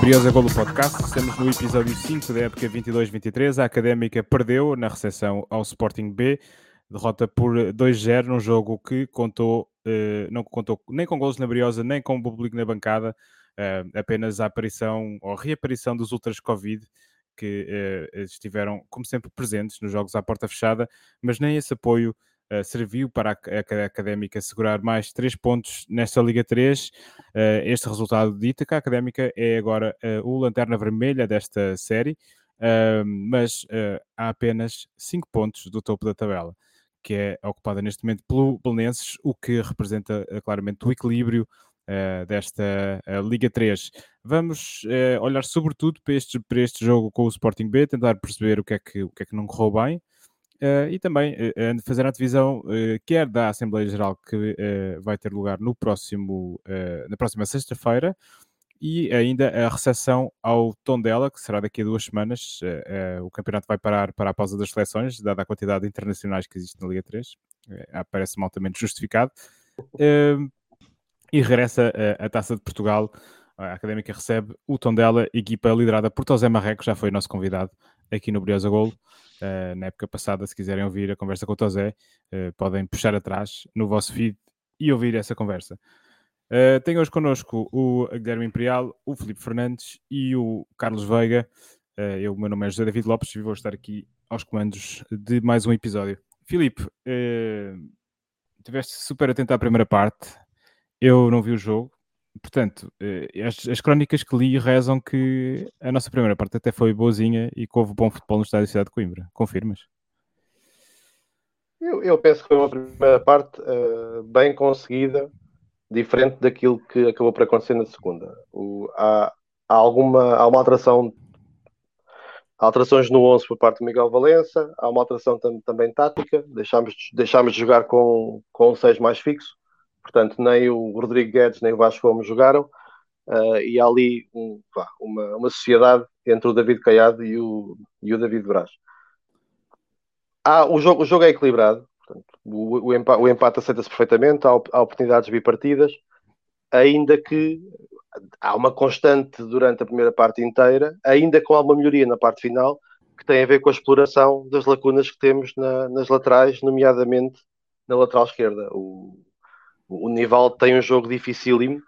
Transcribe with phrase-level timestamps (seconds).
[0.00, 3.58] Briosa Golo Podcast, estamos no episódio 5 da época 22-23.
[3.60, 6.40] A Académica perdeu na recepção ao Sporting B,
[6.90, 11.84] derrota por 2-0 num jogo que contou, uh, não contou nem com golos na Briosa,
[11.84, 13.14] nem com o público na bancada,
[13.58, 16.86] uh, apenas a aparição ou reaparição dos Ultras Covid,
[17.36, 20.88] que uh, estiveram, como sempre, presentes nos jogos à porta fechada,
[21.20, 22.16] mas nem esse apoio
[22.64, 26.88] serviu para a, Académica segurar mais 3 pontos nesta Liga 3.
[26.88, 26.90] Uh,
[27.64, 32.16] este resultado dita que a Académica é agora uh, o lanterna vermelha desta série,
[33.06, 33.66] mas
[34.14, 36.54] há apenas 5 pontos do topo da tabela,
[37.02, 41.48] que é ocupada neste momento pelo Belenenses, o que representa claramente o equilíbrio
[42.28, 43.90] desta Liga 3.
[44.22, 44.82] Vamos
[45.22, 48.74] olhar sobretudo para este, para este jogo com o Sporting B, tentar perceber o que
[48.74, 50.02] é que, o que, é que não correu bem,
[50.90, 52.62] e também uh, fazer a divisão
[53.06, 54.56] quer da Assembleia Geral que
[55.00, 56.60] vai ter lugar no próximo,
[57.08, 58.16] na próxima sexta-feira
[58.80, 62.60] e ainda a recepção ao Tondela, que será daqui a duas semanas.
[63.22, 66.56] o campeonato vai parar para a pausa das seleções, dada a quantidade de internacionais que
[66.56, 67.36] existe na Liga 3.
[68.10, 69.30] Parece-me altamente justificado.
[71.32, 73.12] e regressa a Taça de Portugal.
[73.60, 77.70] A Académica recebe o Tondela, equipa liderada por Tosé Marreco, já foi nosso convidado
[78.10, 78.90] aqui no Briosa Golo.
[79.40, 81.94] Uh, na época passada, se quiserem ouvir a conversa com o Tozé,
[82.32, 84.36] uh, podem puxar atrás no vosso feed
[84.78, 85.78] e ouvir essa conversa.
[86.50, 91.48] Uh, tenho hoje connosco o Guilherme Imperial, o Felipe Fernandes e o Carlos Veiga.
[91.96, 95.40] Uh, eu, meu nome é José David Lopes e vou estar aqui aos comandos de
[95.40, 96.18] mais um episódio.
[96.44, 97.90] Filipe, uh,
[98.58, 100.34] estiveste super atento à primeira parte.
[101.00, 101.92] Eu não vi o jogo,
[102.40, 106.92] portanto, eh, as, as, crónicas que li rezam que a nossa primeira parte até foi
[106.92, 109.28] boazinha e que houve bom futebol no estádio da cidade de Coimbra.
[109.32, 109.80] Confirmas?
[111.80, 115.30] Eu, eu penso que foi uma primeira parte uh, bem conseguida,
[115.90, 118.32] diferente daquilo que acabou por acontecer na segunda.
[118.52, 119.32] O, há,
[119.68, 121.12] há, alguma há uma alteração
[122.58, 126.94] alterações no 11 por parte do Miguel Valença, há uma alteração tam, também tática, deixámos,
[127.14, 129.56] deixámos de jogar com, com um 6 mais fixo,
[130.02, 132.68] Portanto, nem o Rodrigo Guedes nem o Vasco Gomes jogaram.
[133.26, 137.76] Uh, e há ali um, pá, uma, uma sociedade entre o David Caiado e o,
[138.02, 138.70] e o David Braz.
[140.44, 144.46] Ah, o, jogo, o jogo é equilibrado, portanto, o, o, empate, o empate aceita-se perfeitamente,
[144.46, 145.92] há, há oportunidades bipartidas,
[146.72, 147.60] ainda que
[148.40, 152.80] há uma constante durante a primeira parte inteira, ainda com alguma melhoria na parte final,
[153.16, 157.40] que tem a ver com a exploração das lacunas que temos na, nas laterais, nomeadamente
[157.86, 158.68] na lateral esquerda.
[158.72, 159.14] O,
[159.90, 161.82] o Nival tem um jogo dificílimo,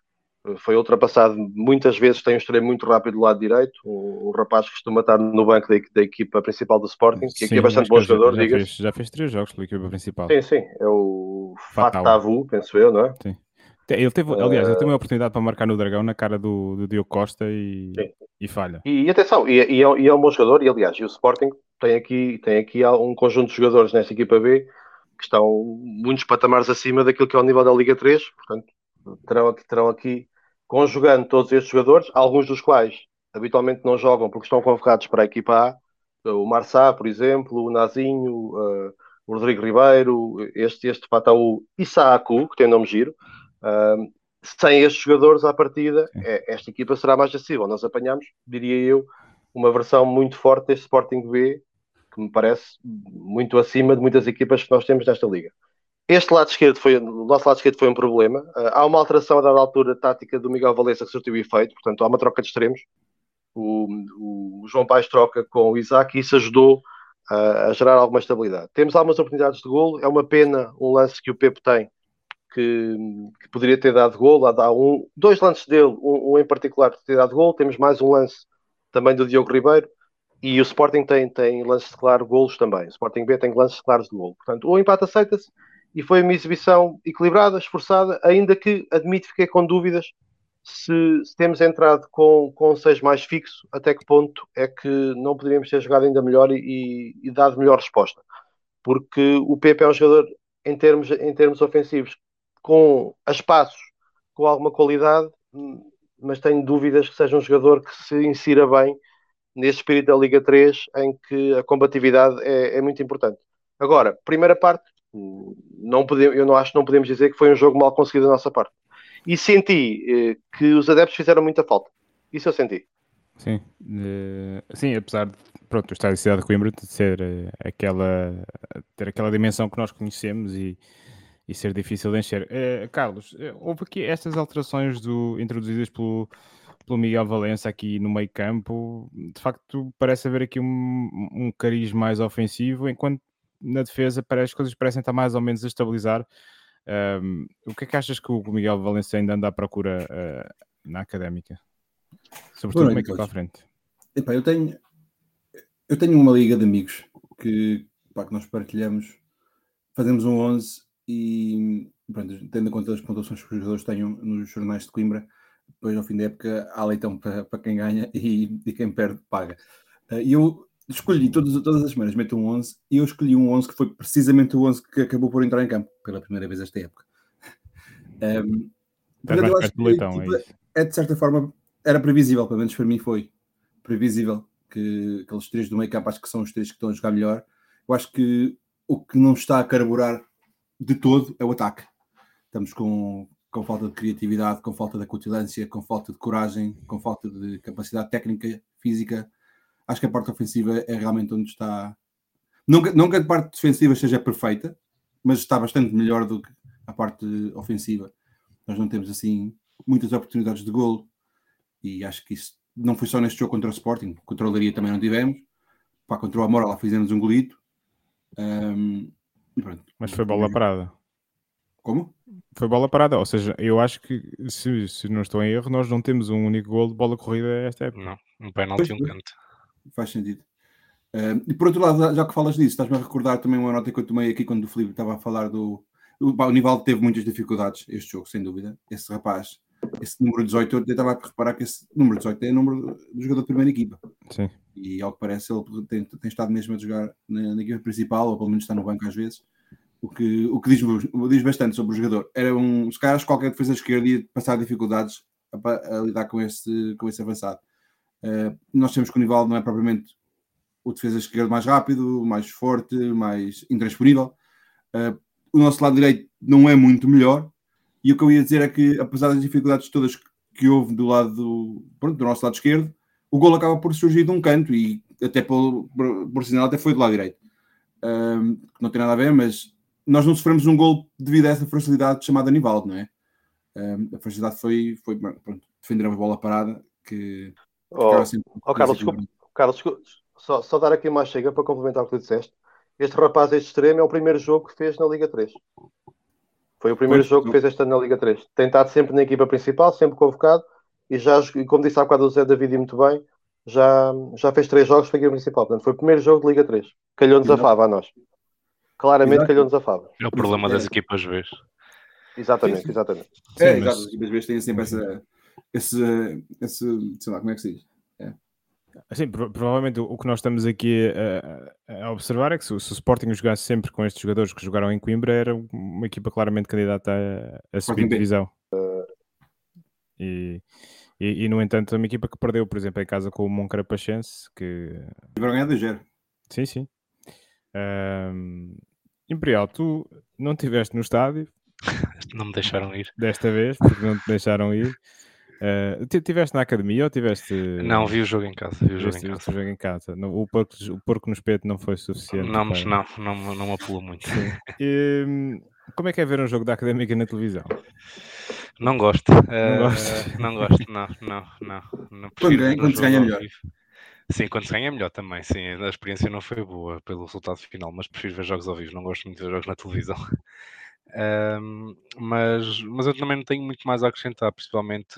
[0.56, 4.68] foi ultrapassado muitas vezes, tem um extremo muito rápido do lado direito, o, o rapaz
[4.68, 8.00] costuma estar no banco da, da equipa principal do Sporting, que aqui é bastante bom
[8.00, 10.28] jogador, já, fez, já fez três jogos pela equipa principal.
[10.28, 13.14] Sim, sim, é o Fatavu, penso eu, não é?
[13.22, 13.36] Sim.
[13.88, 16.88] Ele teve, aliás, ele teve uma oportunidade para marcar no Dragão na cara do, do
[16.88, 17.92] Diogo Costa e,
[18.40, 18.80] e falha.
[18.86, 21.06] E, e atenção, e, e, é, e, é, um bom jogador, e aliás, e o
[21.06, 24.66] Sporting tem aqui, tem aqui um conjunto de jogadores nesta equipa B
[25.22, 25.46] que estão
[25.80, 28.66] muitos patamares acima daquilo que é o nível da Liga 3, portanto,
[29.26, 30.28] terão aqui, terão aqui
[30.66, 32.96] conjugando todos estes jogadores, alguns dos quais
[33.32, 35.78] habitualmente não jogam porque estão convocados para a equipa
[36.24, 38.92] A, o Marçá, por exemplo, o Nazinho, uh,
[39.26, 43.14] o Rodrigo Ribeiro, este, este Fataú Isaacu, que tem nome giro.
[43.62, 44.12] Uh,
[44.42, 47.66] sem estes jogadores à partida, é, esta equipa será mais acessível.
[47.68, 49.06] Nós apanhamos, diria eu,
[49.54, 51.62] uma versão muito forte deste Sporting B
[52.12, 55.50] que me parece muito acima de muitas equipas que nós temos nesta liga.
[56.08, 58.40] Este lado esquerdo foi, o nosso lado esquerdo foi um problema.
[58.56, 62.04] Uh, há uma alteração a dada altura tática do Miguel Valença que surtiu efeito, portanto
[62.04, 62.80] há uma troca de extremos.
[63.54, 63.86] O,
[64.18, 66.82] o João Paes troca com o Isaac e isso ajudou
[67.30, 68.68] uh, a gerar alguma estabilidade.
[68.74, 71.90] Temos algumas oportunidades de golo, é uma pena um lance que o Pepe tem
[72.52, 72.96] que,
[73.40, 74.46] que poderia ter dado golo.
[74.46, 77.54] Há um, dois lances dele, um, um em particular que ter dado golo.
[77.54, 78.46] Temos mais um lance
[78.90, 79.88] também do Diogo Ribeiro.
[80.42, 82.86] E o Sporting tem, tem lances de claro golos também.
[82.86, 84.34] O Sporting B tem lances claros de golo.
[84.34, 85.50] Portanto, o empate aceita-se
[85.94, 90.06] e foi uma exibição equilibrada, esforçada, ainda que admito fiquei com dúvidas
[90.64, 95.36] se, se, temos entrado com, com 6 mais fixo, até que ponto é que não
[95.36, 98.22] poderíamos ter jogado ainda melhor e, e, dado melhor resposta.
[98.82, 100.28] Porque o Pepe é um jogador,
[100.64, 102.16] em termos, em termos ofensivos,
[102.62, 103.80] com espaços,
[104.34, 105.28] com alguma qualidade,
[106.20, 108.96] mas tenho dúvidas que seja um jogador que se insira bem
[109.54, 113.38] nesse espírito da Liga 3 em que a combatividade é, é muito importante.
[113.78, 114.84] Agora, primeira parte,
[115.78, 118.26] não podemos, eu não acho que não podemos dizer que foi um jogo mal conseguido
[118.26, 118.72] da nossa parte.
[119.26, 121.90] E senti eh, que os adeptos fizeram muita falta.
[122.32, 122.86] Isso eu senti.
[123.36, 125.32] Sim, uh, sim apesar de
[125.68, 128.44] pronto, o estádio de Cidade de Coimbra de ser uh, aquela,
[128.94, 130.78] ter aquela dimensão que nós conhecemos e,
[131.48, 132.42] e ser difícil de encher.
[132.42, 136.28] Uh, Carlos, houve aqui estas alterações do, introduzidas pelo,
[136.84, 141.92] pelo Miguel Valença aqui no meio campo, de facto parece haver aqui um, um cariz
[141.92, 143.20] mais ofensivo, enquanto
[143.60, 146.26] na defesa parece, as coisas parecem estar mais ou menos a estabilizar.
[147.22, 150.66] Um, o que é que achas que o Miguel Valença ainda anda à procura uh,
[150.84, 151.58] na académica?
[152.54, 153.64] Sobretudo no meio campo à frente.
[154.14, 154.76] Epá, eu tenho
[155.88, 157.04] eu tenho uma liga de amigos
[157.38, 159.18] que, pá, que nós partilhamos,
[159.94, 164.48] fazemos um 11 e pronto, tendo em conta as pontuações que os jogadores tenham nos
[164.48, 165.26] jornais de Coimbra,
[165.74, 169.20] depois ao fim da época há leitão para, para quem ganha e, e quem perde
[169.28, 169.56] paga.
[170.10, 173.50] Eh, e eu escolhi todas, todas as semanas, meto um 11 e eu escolhi um
[173.50, 176.60] 11 que foi precisamente o 11 que acabou por entrar em campo pela primeira vez
[176.60, 177.04] esta época.
[178.22, 178.70] Um,
[179.28, 180.44] eu acho que leitão, tipo, é,
[180.76, 181.52] é, de certa forma
[181.84, 183.32] era previsível, pelo menos para mim foi
[183.82, 186.92] previsível que aqueles três do meio campo acho que são os três que estão a
[186.92, 187.44] jogar melhor.
[187.88, 190.24] Eu acho que o que não está a carburar
[190.78, 191.84] de todo é o ataque.
[192.46, 196.98] Estamos com, com falta de criatividade, com falta de acutilância, com falta de coragem, com
[196.98, 199.30] falta de capacidade técnica, física.
[199.86, 201.94] Acho que a parte ofensiva é realmente onde está.
[202.66, 204.76] Nunca, nunca a parte defensiva seja perfeita,
[205.22, 206.50] mas está bastante melhor do que
[206.86, 208.10] a parte ofensiva.
[208.66, 209.54] Nós não temos assim
[209.86, 211.06] muitas oportunidades de golo
[211.82, 214.72] e acho que isso não foi só neste jogo contra o Sporting, contra o Leiria
[214.72, 215.36] também não tivemos.
[216.06, 217.60] Pá, contra o Amora lá fizemos um golito.
[218.38, 219.12] Um,
[219.98, 220.90] mas foi bola parada.
[221.82, 222.14] Como?
[222.56, 225.88] Foi bola parada, ou seja, eu acho que se, se não estou em erro, nós
[225.90, 228.04] não temos um único gol de bola corrida esta época.
[228.04, 229.32] Não, um penalti e um canto.
[229.94, 230.42] Faz sentido.
[231.14, 233.90] Um, e por outro lado, já que falas disso, estás-me a recordar também uma nota
[233.90, 235.84] que eu tomei aqui quando o Felipe estava a falar do.
[236.20, 238.78] O, o Nivaldo teve muitas dificuldades este jogo, sem dúvida.
[238.90, 239.58] Esse rapaz
[240.00, 243.22] esse número 18, eu estava a reparar que esse número 18 é o número do
[243.22, 243.98] jogador da primeira equipa.
[244.30, 244.48] Sim.
[244.74, 248.28] E ao que parece, ele tem, tem estado mesmo a jogar na, na, equipa principal,
[248.28, 249.42] ou pelo menos está no banco às vezes,
[250.02, 250.80] o que, o que diz,
[251.30, 252.28] diz bastante sobre o jogador.
[252.34, 255.22] Era um, se calhar, qualquer defesa esquerda ia passar dificuldades
[255.52, 257.60] a, a, lidar com esse, com esse avançado.
[258.24, 260.16] Uh, nós temos que o Nivaldo não é propriamente
[260.84, 264.34] o defesa esquerdo mais rápido, mais forte, mais intransponível.
[264.94, 265.16] Uh,
[265.52, 267.48] o nosso lado direito não é muito melhor,
[268.02, 270.18] e o que eu ia dizer é que, apesar das dificuldades todas
[270.54, 272.92] que houve do lado do, pronto, do nosso lado esquerdo,
[273.30, 276.76] o gol acaba por surgir de um canto e até por, por, por sinal até
[276.76, 277.38] foi do lado direito.
[278.02, 279.72] Um, não tem nada a ver, mas
[280.06, 283.08] nós não sofremos um gol devido a essa facilidade chamada Nivaldo, não é?
[283.74, 287.54] Um, a facilidade foi, foi pronto, defender a bola parada que
[287.90, 288.22] oh,
[288.66, 289.22] oh Carlos, desculpa,
[289.54, 290.00] Carlos desculpa,
[290.36, 292.52] só, só dar aqui uma chega para complementar o que tu disseste.
[292.98, 295.52] Este rapaz, este extremo, é o primeiro jogo que fez na Liga 3.
[296.80, 298.46] Foi o primeiro pois, jogo que fez esta na Liga 3.
[298.54, 300.62] Tem estado sempre na equipa principal, sempre convocado,
[301.08, 303.24] e já, como disse há bocado o Zé David e muito bem,
[303.64, 305.66] já, já fez três jogos para a equipa principal.
[305.66, 306.86] Portanto, foi o primeiro jogo de Liga 3.
[307.16, 308.06] Calhou-nos a fava a nós.
[309.02, 310.08] Claramente calhou-nos a fava.
[310.20, 311.42] É o problema das equipas B.
[312.38, 313.28] Exatamente, exatamente.
[313.60, 315.22] É, exato, as equipas B têm sempre essa,
[315.74, 317.92] esse, esse, sei lá, como é que se diz?
[319.10, 321.12] Assim, provavelmente o, que nós estamos aqui
[321.88, 324.64] a, a observar é que se, se, o Sporting jogasse sempre com estes jogadores que
[324.64, 328.48] jogaram em Coimbra, era uma equipa claramente candidata a, a subir divisão.
[330.20, 330.60] E,
[331.18, 333.48] e, e, no entanto, é uma equipa que perdeu, por exemplo, em casa com o
[333.48, 334.90] Moncarapachense, que...
[335.34, 336.00] Tiveram ganhar de zero.
[336.50, 336.88] Sim, sim.
[337.74, 338.76] Um,
[339.28, 341.48] Imperial, tu não estiveste no estádio.
[342.34, 343.08] não me deixaram ir.
[343.16, 344.94] Desta vez, porque não te deixaram ir.
[345.62, 347.54] Uh, tiveste na academia ou tiveste.
[347.54, 348.84] Não, vi o jogo em casa.
[348.84, 349.50] Vi o jogo, em casa.
[349.50, 350.14] O, jogo em casa.
[350.14, 352.50] o, porco, o porco no espeto não foi suficiente.
[352.50, 354.28] Não, mas não, não, não me apelou muito.
[354.80, 355.60] E, hum,
[355.94, 357.62] como é que é ver um jogo da académica na televisão?
[358.80, 359.30] Não gosto.
[359.32, 360.40] Não uh, gosto.
[360.40, 361.82] Não gosto, não, não, não.
[362.10, 363.40] não quando ganha, quando se ganha melhor.
[364.30, 365.42] Sim, quando se ganha é melhor também.
[365.42, 368.94] Sim, a experiência não foi boa pelo resultado final, mas prefiro ver jogos ao vivo.
[368.94, 370.16] Não gosto muito de ver jogos na televisão.
[371.14, 375.16] Um, mas, mas eu também não tenho muito mais a acrescentar, principalmente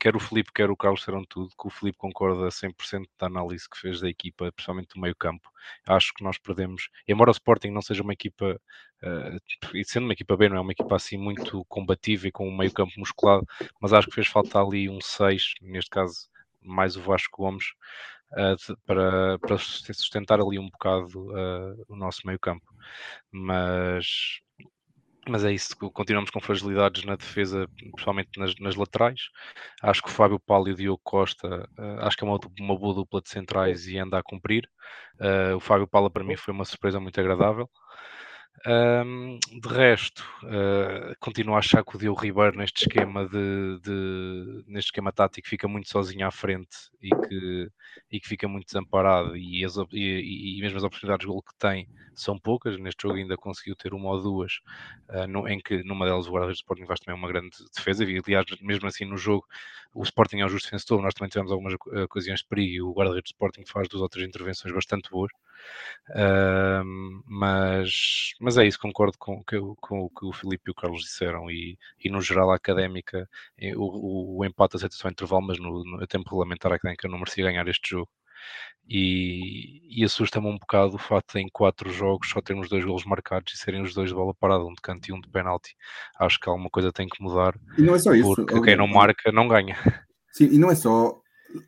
[0.00, 3.68] quer o Felipe, quer o Carlos serão tudo, que o Felipe concorda 100% da análise
[3.68, 5.50] que fez da equipa, principalmente do meio campo.
[5.86, 8.58] Acho que nós perdemos, embora o Sporting não seja uma equipa,
[9.02, 12.48] uh, e sendo uma equipa B, não é uma equipa assim muito combativa e com
[12.48, 13.46] um meio campo musculado,
[13.80, 16.28] mas acho que fez falta ali um 6, neste caso
[16.62, 17.66] mais o Vasco Gomes,
[18.32, 22.66] Uh, para, para sustentar ali um bocado uh, o nosso meio campo.
[23.30, 24.40] Mas,
[25.28, 29.20] mas é isso, continuamos com fragilidades na defesa, principalmente nas, nas laterais.
[29.80, 32.78] Acho que o Fábio Paulo e o Diogo Costa, uh, acho que é uma, uma,
[32.78, 34.68] boa dupla de centrais e anda a cumprir.
[35.56, 37.70] O Fábio Paulo para mim foi uma surpresa muito agradável.
[38.64, 44.64] Um, de resto, uh, continuo a achar que o Diogo Ribeiro neste esquema de, de,
[44.66, 47.68] neste esquema tático fica muito sozinho à frente e que,
[48.10, 51.54] e que fica muito desamparado e, as, e, e mesmo as oportunidades de gol que
[51.58, 52.78] tem são poucas.
[52.78, 54.54] Neste jogo ainda conseguiu ter uma ou duas,
[55.10, 58.04] uh, no, em que numa delas o guarda-redes do Sporting faz também uma grande defesa.
[58.04, 59.46] E aliás, mesmo assim no jogo,
[59.94, 61.02] o Sporting é um justo vencedor.
[61.02, 64.08] Nós também tivemos algumas ocasiões de perigo e o guarda-redes do Sporting faz duas ou
[64.08, 65.30] três intervenções bastante boas.
[66.10, 66.84] Uh,
[67.26, 71.02] mas, mas é isso, concordo com, com, com o que o Filipe e o Carlos
[71.02, 71.50] disseram.
[71.50, 75.58] E, e no geral, a académica, eh, o, o, o empate aceita só intervalo, mas
[75.58, 78.10] no, no tempo regulamentar, a académica não merecia ganhar este jogo.
[78.88, 83.04] E, e assusta-me um bocado o facto de em quatro jogos só termos dois golos
[83.04, 85.74] marcados e serem os dois de bola parada, um de canto e um de penalti.
[86.20, 87.58] Acho que alguma coisa tem que mudar.
[87.76, 88.34] E não é só isso.
[88.34, 89.76] Porque quem não marca não ganha.
[90.30, 91.20] Sim, e não é só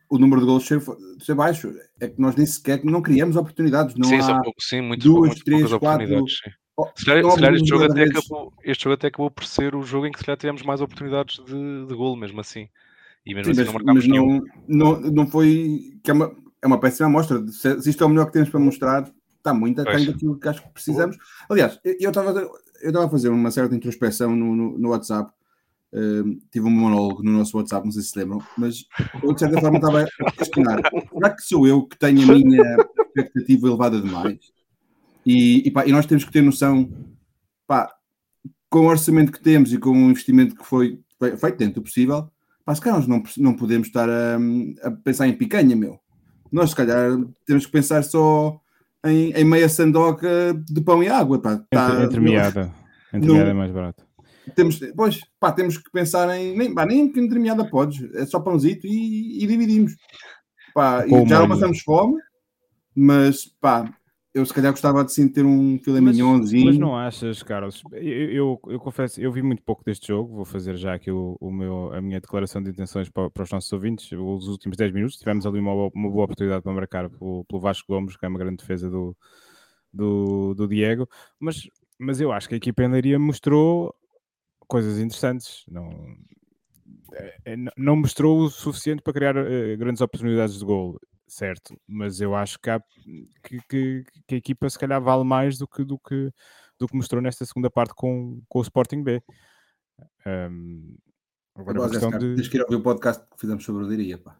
[0.08, 0.80] o número de gols ser,
[1.20, 3.94] ser baixo, é que nós nem sequer não criamos oportunidades.
[3.96, 6.24] Não sim, há pouco, sim, muito, duas, muito três, quatro.
[6.76, 9.74] Oh, Se calhar, se calhar este, jogo até acabou, este jogo até acabou por ser
[9.74, 12.68] o jogo em que se calhar tivemos mais oportunidades de, de golo, mesmo assim.
[13.26, 14.40] E mesmo Sim, assim mas, não marcámos nenhum.
[14.68, 15.98] não, não, não foi.
[16.04, 17.44] Que é, uma, é uma péssima amostra.
[17.48, 20.48] Se, se isto é o melhor que temos para mostrar, está muito aquém daquilo que
[20.48, 21.16] acho que precisamos.
[21.50, 22.42] Aliás, eu estava a-
[22.80, 25.32] eu estava a fazer uma certa introspeção no, no, no WhatsApp.
[26.52, 28.84] Tive um monólogo no nosso WhatsApp, não sei se se lembram, mas
[29.22, 32.76] eu de certa forma estava a questionar: será que sou eu que tenho a minha
[33.16, 34.38] expectativa elevada demais?
[35.24, 36.90] E, e, pá, e nós temos que ter noção,
[37.66, 37.90] pá,
[38.70, 41.82] com o orçamento que temos e com o investimento que foi fe- feito dentro do
[41.82, 42.30] possível,
[42.64, 44.38] pá, se calhar nós não, não podemos estar a,
[44.82, 45.98] a pensar em picanha, meu.
[46.52, 47.10] Nós, se calhar,
[47.46, 48.58] temos que pensar só
[49.04, 50.28] em, em meia sandoca
[50.66, 51.56] de pão e água, pá.
[51.70, 52.74] Tá- Entre, entremeada.
[53.12, 54.07] Entremeada é mais barato.
[54.54, 56.56] Temos, pois, pá, temos que pensar em.
[56.56, 59.94] Nem, pá, nem que entremeada podes, é só pãozito e, e dividimos.
[60.74, 62.18] Pá, e já não passamos fome,
[62.94, 63.92] mas pá,
[64.34, 66.66] eu se calhar gostava de sim ter um filé Mas, mignonzinho.
[66.66, 67.82] mas não achas, Carlos?
[67.92, 68.00] Eu,
[68.30, 70.36] eu, eu confesso, eu vi muito pouco deste jogo.
[70.36, 73.50] Vou fazer já aqui o, o meu, a minha declaração de intenções para, para os
[73.50, 74.12] nossos ouvintes.
[74.12, 77.60] Os últimos 10 minutos tivemos ali uma, boa- uma boa oportunidade para marcar pelo, pelo
[77.60, 79.16] Vasco Gomes, que é uma grande defesa do,
[79.92, 81.08] do, do Diego.
[81.40, 83.94] Mas, mas eu acho que a equipa em Leiria mostrou
[84.68, 85.64] coisas interessantes.
[85.68, 85.90] Não,
[87.12, 91.76] é- é- não mostrou o suficiente para criar eh, grandes oportunidades de gol, certo?
[91.86, 92.82] Mas eu acho que, há-
[93.42, 96.30] que, que- que a equipa se calhar vale mais do que, do que,
[96.78, 99.20] do que mostrou nesta segunda parte com, com o Sporting B.
[100.24, 100.94] Ahm,
[101.54, 102.36] agora é Agora, questão cara, de.
[102.36, 104.38] Tens que ir ouvir o podcast que fizemos sobre o Diria, pá.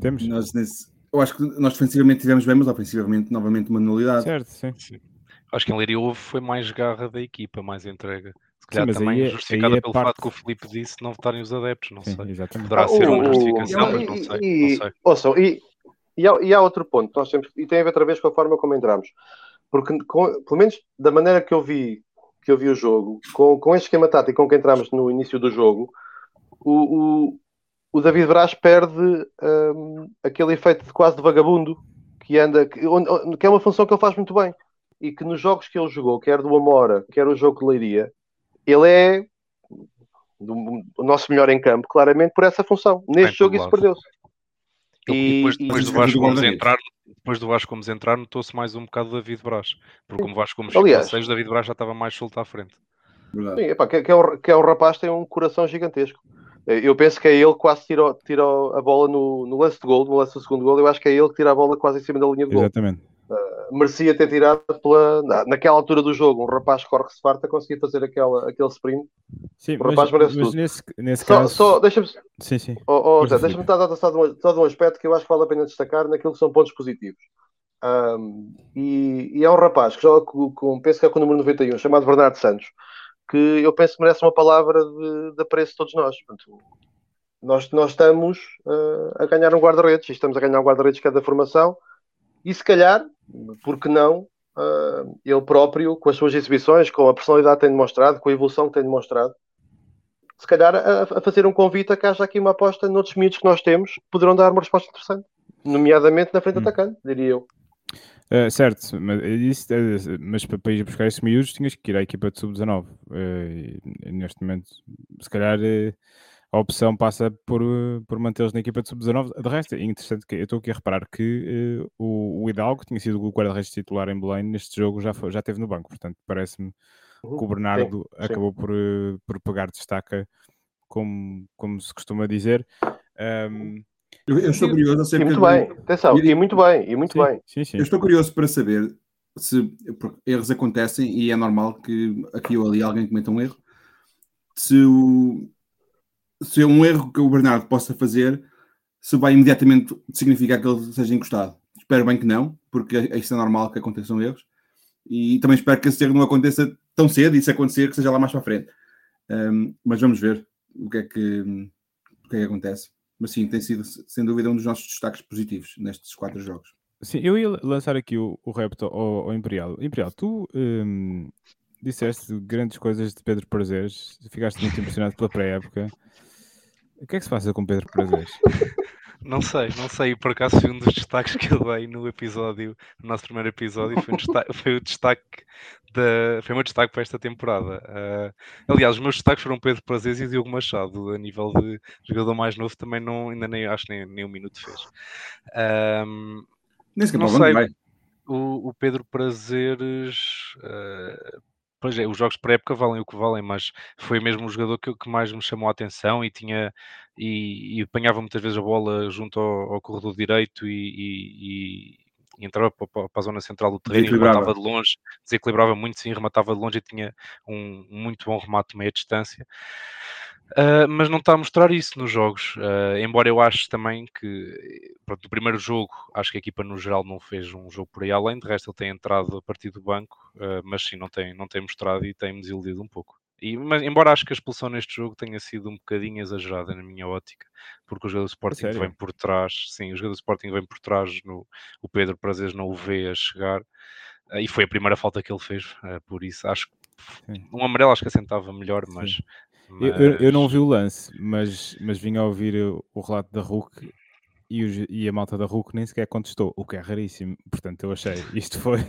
[0.00, 0.26] Temos?
[0.26, 4.24] Nós, nesse, eu acho que nós defensivamente tivemos bem, mas ofensivamente, novamente, uma nulidade.
[4.24, 4.72] Certo, sim.
[5.52, 8.32] Acho que em Leiria houve foi mais garra da equipa, mais entrega.
[8.62, 10.68] Se calhar mas aí também é- justificada aí é pelo parte- fato que o Filipe
[10.68, 12.30] disse não votarem os adeptos, não sim sei.
[12.30, 12.68] exatamente.
[12.68, 14.38] Poderá Ah, ser o- uma o- justificação, e- mas não sei.
[14.40, 14.92] e- Não sei.
[15.04, 15.60] ouçam, e,
[16.16, 18.28] e, há, e há outro ponto nós temos, e tem a ver outra vez com
[18.28, 19.08] a forma como entramos.
[19.70, 22.02] Porque, com- pelo menos da maneira que eu vi,
[22.42, 25.38] que eu vi o jogo, com, com este esquema tático com que entramos no início
[25.38, 25.90] do jogo,
[26.60, 26.72] o,
[27.30, 27.38] o,
[27.92, 29.26] o David Braz perde
[29.74, 31.76] hum, aquele efeito de quase de vagabundo
[32.24, 34.54] que anda, que, onde- onde- que é uma função que ele faz muito bem.
[35.00, 38.12] E que nos jogos que ele jogou, quer do Amora, quer o jogo de Leiria,
[38.66, 39.26] ele é
[40.40, 43.04] do- o nosso melhor em campo, claramente por essa função.
[43.08, 44.02] Neste por jogo isso perdeu-se.
[45.08, 46.54] E, depois, depois e- do Vasco guarda-redes.
[46.54, 46.76] entrar,
[47.06, 49.74] depois do Vasco Gomes entrar, notou-se mais um bocado o David Braz.
[50.06, 52.38] Porque como o Vasco Gomes Aliás- ficou a 6, David Braz já estava mais solto
[52.38, 52.74] à frente.
[53.34, 56.20] Sim, epá, que, que é um, que é um rapaz que tem um coração gigantesco.
[56.66, 59.80] Eh, Eu penso que é ele que quase tira, tira a bola no, no lance
[59.80, 60.78] de gol, no lance do segundo gol.
[60.78, 62.52] Eu acho que é ele que tira a bola quase em cima da linha de
[62.52, 62.62] gol.
[62.62, 63.00] Exatamente.
[63.70, 66.42] Merecia ter tirado pela, na- naquela altura do jogo.
[66.44, 69.08] Um rapaz que corre se farta conseguir fazer aquela, aquele sprint.
[69.58, 70.56] Sim, O rapaz mas, merece mas tudo.
[70.56, 71.54] nesse, nesse Só, caso.
[71.54, 72.06] só deixa-me
[72.40, 72.76] Sim, sim.
[72.86, 75.28] Oh, oh, deixa-me dar só de, um, só de um aspecto que eu acho que
[75.28, 77.20] vale a pena destacar naquilo que são pontos positivos.
[77.82, 81.22] Ahm, e, e é um rapaz que joga com, com- penso que é com o
[81.22, 82.66] número 91, chamado Bernardo Santos,
[83.30, 86.16] que eu penso que merece uma palavra de, de apreço de todos nós.
[86.24, 86.58] Portanto,
[87.42, 91.10] nós, nós estamos ah, a ganhar um guarda-redes, estamos a ganhar um guarda-redes que é
[91.10, 91.76] da formação,
[92.44, 93.04] e se calhar,
[93.62, 98.20] porque não, ah, ele próprio, com as suas exibições, com a personalidade que tem demonstrado,
[98.20, 99.34] com a evolução que tem demonstrado,
[100.38, 103.38] se calhar a, a fazer um convite a que haja aqui uma aposta noutros miúdos
[103.38, 105.24] que nós temos poderão dar uma resposta interessante,
[105.64, 106.62] nomeadamente na frente Hum.
[106.62, 107.46] atacante, diria eu.
[108.28, 111.96] Eh, certo, mas, isso, eh, mas para, para ir buscar esses miúdos tinhas que ir
[111.96, 112.86] à equipa de sub-19.
[113.12, 114.68] Eh, e neste momento,
[115.20, 115.92] se calhar eh,
[116.52, 119.32] a opção passa por, eh, por mantê-los na equipa de sub-19.
[119.42, 122.84] De resto, é interessante que eu estou aqui a reparar que eh, o, o Hidalgo
[122.84, 125.88] tinha sido o guarda-redes titular em Belém neste jogo, já, foi, já esteve no banco.
[125.88, 126.72] Portanto, parece-me
[127.24, 127.38] Uhum.
[127.38, 128.18] que o Bernardo sim.
[128.18, 130.28] acabou por, eh, por pegar destaca,
[130.88, 132.66] como, como se costuma dizer.
[133.18, 133.82] Ahm,
[134.26, 137.12] Eu, eu estou curioso E acerca muito do- bem, atenção, e muito bem, e muito
[137.14, 137.40] sim, bem.
[137.46, 137.78] sim, sim.
[137.78, 138.94] Eu estou curioso para saber
[139.38, 139.72] se
[140.26, 143.56] erros acontecem e é normal que aqui ou ali alguém cometa um erro.
[144.56, 145.48] Se, o,
[146.42, 148.42] se é um erro que o Bernardo possa fazer,
[149.00, 151.56] se vai imediatamente significar que ele seja encostado.
[151.76, 154.44] Espero bem que não, porque isso é normal que aconteçam erros.
[155.06, 158.10] E também espero que esse erro não aconteça tão cedo e se acontecer que seja
[158.10, 158.68] lá mais para a frente.
[159.28, 162.90] Um, mas vamos ver o que, é que, o que é que acontece.
[163.18, 166.72] Mas sim, tem sido sem dúvida um dos nossos destaques positivos nestes quatro jogos.
[167.02, 169.76] Sim, eu ia lançar aqui o, o repto ao, ao Imperial.
[169.80, 170.48] Imperial, tu
[171.82, 175.88] disseste grandes coisas de Pedro Prazeres, ficaste muito impressionado pela pré-época.
[177.02, 178.30] O que é que se passa com Pedro Prazeres?
[179.24, 180.16] Não sei, não sei.
[180.16, 184.02] Por acaso foi um dos destaques que eu dei no episódio, no nosso primeiro episódio,
[184.02, 185.44] foi, um destaque, foi o destaque
[185.92, 187.80] da, foi o meu destaque para esta temporada.
[187.88, 192.34] Uh, aliás, os meus destaques foram Pedro Prazeres e Diogo Machado, a nível de jogador
[192.34, 194.80] mais novo, também não, ainda nem acho nem, nem um minuto fez.
[196.04, 196.44] Um,
[196.96, 197.54] nem sequer não sei.
[198.26, 200.18] O, o, Pedro Prazeres
[200.64, 201.42] uh,
[201.82, 204.94] Pois é, os jogos pré-época valem o que valem, mas foi mesmo o jogador que,
[204.94, 206.72] que mais me chamou a atenção e tinha
[207.18, 211.98] e, e apanhava muitas vezes a bola junto ao, ao corredor direito e, e,
[212.38, 215.98] e entrava para, para, a zona central do terreno e rematava de longe, desequilibrava muito,
[215.98, 217.12] sim, rematava de longe e tinha
[217.48, 219.44] um muito bom remate de meia distância.
[220.56, 222.56] Uh, mas não está a mostrar isso nos jogos.
[222.56, 226.76] Uh, embora eu acho também que, pronto, no primeiro jogo, acho que a equipa no
[226.76, 229.70] geral não fez um jogo por aí além, de resto ele tem entrado a partir
[229.70, 233.18] do banco, uh, mas sim, não tem, não tem mostrado e tem-me desiludido um pouco.
[233.40, 236.82] E, mas, embora acho que a expulsão neste jogo tenha sido um bocadinho exagerada na
[236.82, 237.46] minha ótica,
[237.86, 240.78] porque o jogador do Sporting vem por trás, sim, o jogador do Sporting vem por
[240.78, 241.46] trás, no,
[241.80, 243.62] o Pedro Prazeres não o vê a chegar,
[244.34, 245.74] e foi a primeira falta que ele fez,
[246.06, 246.82] por isso acho que
[247.52, 249.20] um amarelo acho que assentava melhor, mas
[249.80, 250.00] mas...
[250.00, 253.40] Eu, eu, não vi o lance, mas, mas vim a ouvir o, o relato da
[253.40, 253.92] Hulk
[254.50, 257.36] e, o, e, a malta da Hulk nem sequer contestou, o que é raríssimo.
[257.50, 258.80] Portanto, eu achei isto foi.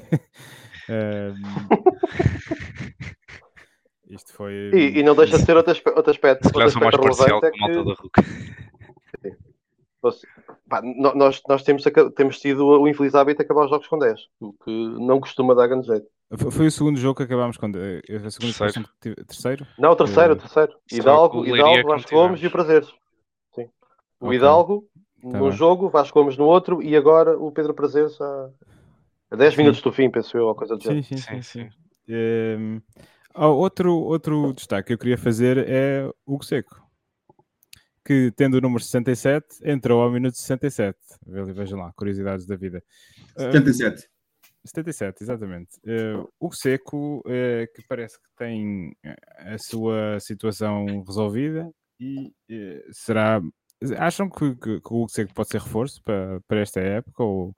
[4.10, 4.72] isto foi.
[4.74, 6.50] E, e, não deixa de ser outro, outro aspecto.
[6.50, 7.64] Se outro aspecto mais parcial é que...
[7.64, 8.12] a malta da Hulk.
[10.68, 11.84] Pá, nós, nós temos,
[12.16, 15.54] temos tido o infeliz hábito de acabar os jogos com 10, o que não costuma
[15.54, 16.08] dar grande jeito.
[16.38, 17.68] Foi o segundo jogo que acabámos com.
[17.76, 18.90] Eh, a segunda terceiro.
[19.28, 19.68] terceiro?
[19.78, 20.74] Não, o terceiro, o terceiro.
[20.92, 22.88] Hidalgo, Hidalgo Vasco Gomes e o Prazeres.
[23.54, 23.70] Sim.
[24.20, 24.38] O okay.
[24.38, 24.88] Hidalgo
[25.32, 28.50] tá num jogo, Vasco Gomes no outro e agora o Pedro Prazeres a,
[29.32, 29.62] a 10 sim.
[29.62, 31.70] minutos do fim, penso eu, ou coisa do sim, sim, sim, sim, sim.
[32.10, 32.82] Um,
[33.36, 36.82] outro, outro destaque que eu queria fazer é o Seco.
[38.06, 40.98] Que tendo o número 67, entrou ao minuto 67.
[41.26, 42.84] Vejam lá, curiosidades da vida.
[43.38, 44.10] 77.
[44.66, 45.78] 77, exatamente.
[45.86, 48.96] Uh, o Seco, uh, que parece que tem
[49.38, 53.42] a sua situação resolvida e uh, será.
[53.98, 57.22] Acham que, que, que, o Seco pode ser reforço para, para esta época?
[57.22, 57.54] Ou...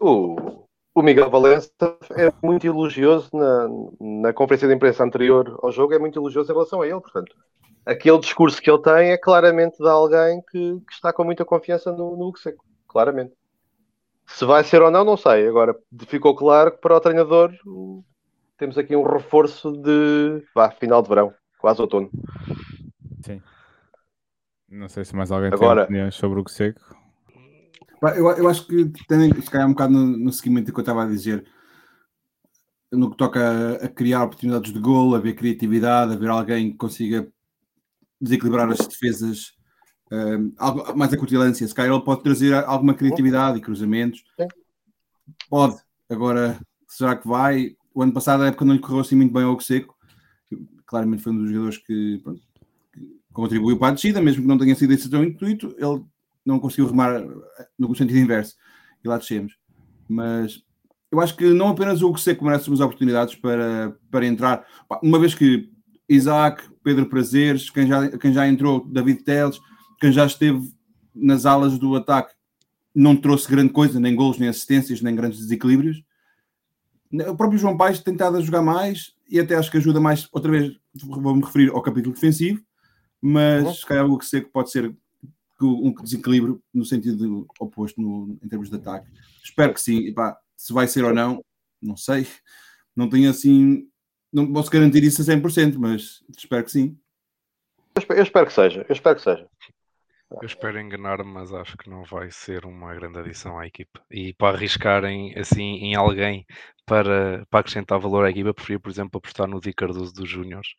[0.00, 1.70] O, o Miguel Valença
[2.12, 3.68] é muito elogioso na,
[4.00, 7.34] na conferência de imprensa anterior ao jogo, é muito elogioso em relação a ele, portanto.
[7.84, 11.90] Aquele discurso que ele tem é claramente de alguém que, que está com muita confiança
[11.90, 13.34] no, no Hugo Seco, claramente.
[14.26, 15.46] Se vai ser ou não, não sei.
[15.46, 17.52] Agora, ficou claro que para o treinador
[18.56, 22.10] temos aqui um reforço de vá, final de verão, quase outono.
[23.24, 23.42] Sim.
[24.68, 26.80] Não sei se mais alguém Agora, tem opiniões sobre o que seco.
[28.16, 30.82] Eu, eu acho que tem se calhar um bocado no, no seguimento do que eu
[30.82, 31.46] estava a dizer,
[32.90, 36.72] no que toca a, a criar oportunidades de gol, a ver criatividade, a ver alguém
[36.72, 37.28] que consiga
[38.20, 39.56] desequilibrar as defesas
[40.58, 41.66] algo mais acutilância.
[41.66, 44.22] Se calhar ele pode trazer alguma criatividade e cruzamentos.
[45.48, 45.76] Pode.
[46.10, 47.74] Agora, será que vai?
[47.94, 49.94] O ano passado, a época não lhe correu assim muito bem ao seco.
[50.86, 52.40] Claramente foi um dos jogadores que, pronto,
[52.92, 56.04] que contribuiu para a descida, mesmo que não tenha sido esse tão intuito, ele
[56.44, 57.22] não conseguiu remar
[57.78, 58.56] no sentido inverso.
[59.02, 59.56] E lá descemos.
[60.08, 60.62] Mas
[61.10, 64.66] eu acho que não apenas o Hugo Seco merece umas oportunidades para, para entrar.
[65.02, 65.70] Uma vez que
[66.08, 69.60] Isaac, Pedro Prazeres, quem já, quem já entrou, David Teles,
[70.02, 70.74] quem já esteve
[71.14, 72.34] nas alas do ataque
[72.92, 76.02] não trouxe grande coisa, nem gols, nem assistências, nem grandes desequilíbrios.
[77.28, 80.28] O próprio João Paes tem tentado a jogar mais e até acho que ajuda mais,
[80.32, 82.60] outra vez vou-me referir ao capítulo defensivo,
[83.20, 83.74] mas uhum.
[83.74, 84.92] se calhar o que sei que pode ser
[85.60, 89.08] um desequilíbrio no sentido oposto no, em termos de ataque.
[89.44, 89.98] Espero que sim.
[89.98, 91.44] E, pá, se vai ser ou não,
[91.80, 92.26] não sei.
[92.96, 93.88] Não tenho assim,
[94.32, 96.98] não posso garantir isso a 100%, mas espero que sim.
[98.08, 99.46] Eu espero que seja, eu espero que seja.
[100.40, 104.00] Eu espero enganar, mas acho que não vai ser uma grande adição à equipa.
[104.10, 106.46] E para arriscarem assim em alguém
[106.86, 110.74] para, para acrescentar valor à equipa, preferia, por exemplo, apostar no Di Cardoso dos Júniors,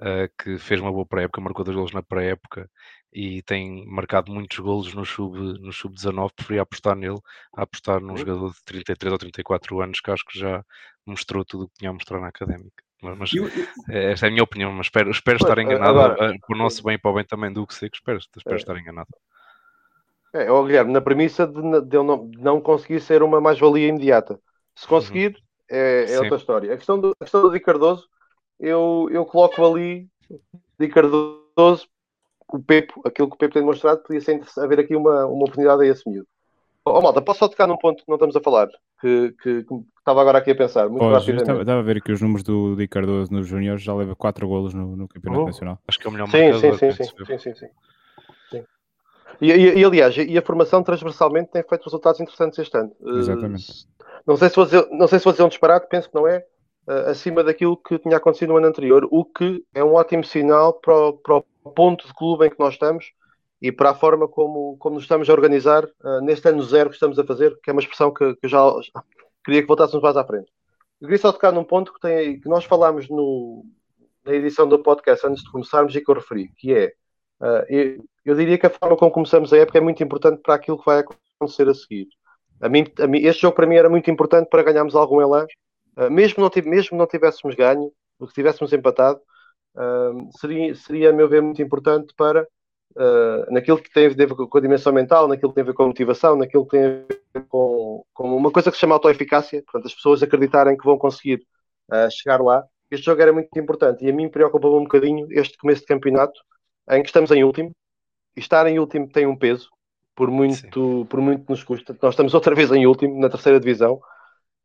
[0.00, 2.70] uh, que fez uma boa pré-época, marcou dois golos na pré-época
[3.12, 5.60] e tem marcado muitos golos no sub-19.
[5.60, 5.94] No sub
[6.34, 7.18] preferia apostar nele,
[7.54, 10.64] apostar num jogador de 33 ou 34 anos, que acho que já
[11.06, 12.85] mostrou tudo o que tinha a mostrar na académica.
[13.02, 13.66] Mas, eu, eu...
[13.90, 16.00] É, esta é a minha opinião, mas espero, espero estar enganado.
[16.00, 18.18] Agora, por o nosso bem e para o bem também do que sei, que espero,
[18.18, 18.58] espero é.
[18.58, 19.08] estar enganado.
[20.32, 24.38] É, oh, Guilherme, na premissa de, de, não, de não conseguir ser uma mais-valia imediata.
[24.74, 24.88] Se uhum.
[24.88, 25.42] conseguir, uhum.
[25.70, 26.72] é, é outra história.
[26.72, 28.08] A questão do, a questão do Di Cardoso,
[28.58, 30.08] eu, eu coloco ali
[30.78, 31.88] Di Cardoso,
[32.48, 35.82] o Pepo, aquilo que o Pepo tem demonstrado, podia ser haver aqui uma, uma oportunidade
[35.82, 36.28] a esse miúdo.
[36.84, 38.68] Oh, malta, posso só tocar num ponto que não estamos a falar,
[39.00, 41.42] que, que, que estava agora aqui a pensar, muito rapidamente.
[41.42, 44.46] Estava, estava, a ver aqui os números do Di Cardoso nos Júniores, já leva 4
[44.46, 45.46] golos no, no Campeonato uhum.
[45.46, 45.78] Nacional.
[45.86, 47.66] Acho que é o melhor sim, sim, sim, sim, sim, sim, sim.
[49.40, 52.92] E, e, e, aliás, e a formação transversalmente tem feito resultados interessantes este ano.
[53.04, 53.70] Eh, Exatamente.
[53.70, 53.86] Uh,
[54.26, 56.38] não, sei se vou dizer, não sei se dizer um disparate, penso que não é,
[56.88, 60.72] uh, acima daquilo que tinha acontecido no ano anterior, o que é um ótimo sinal
[60.74, 63.12] para o, para o ponto de clube em que nós estamos
[63.66, 66.96] e para a forma como, como nos estamos a organizar uh, neste ano zero que
[66.96, 68.60] estamos a fazer, que é uma expressão que, que eu já
[69.44, 70.50] queria que voltássemos mais à frente.
[71.00, 73.64] Eu queria só tocar num ponto que, tem, que nós falámos no,
[74.24, 76.92] na edição do podcast antes de começarmos e que eu referi, que é
[77.40, 80.54] Uh, eu, eu, diria que a forma como começamos a época é muito importante para
[80.54, 82.08] aquilo que vai acontecer a seguir.
[82.60, 85.46] A mim, a mim, este jogo para mim era muito importante para ganharmos algum elan,
[85.98, 87.92] uh, mesmo, não, mesmo não tivéssemos ganho,
[88.26, 89.20] se tivéssemos empatado,
[89.76, 92.48] uh, seria, seria, a meu ver, muito importante para
[93.50, 95.82] naquilo que tem a ver com a dimensão mental, naquilo que tem a ver com
[95.82, 96.88] a motivação, naquilo que tem a
[97.38, 100.96] ver com, com uma coisa que se chama autoeficácia, portanto, as pessoas acreditarem que vão
[100.96, 101.46] conseguir
[102.10, 102.64] chegar lá.
[102.90, 106.40] Este jogo era muito importante e a mim preocupa um bocadinho este começo de campeonato,
[106.90, 107.72] em que estamos em último,
[108.36, 109.68] e estar em último tem um peso,
[110.14, 111.96] por muito, por muito nos custa.
[112.00, 114.00] Nós estamos outra vez em último, na terceira divisão.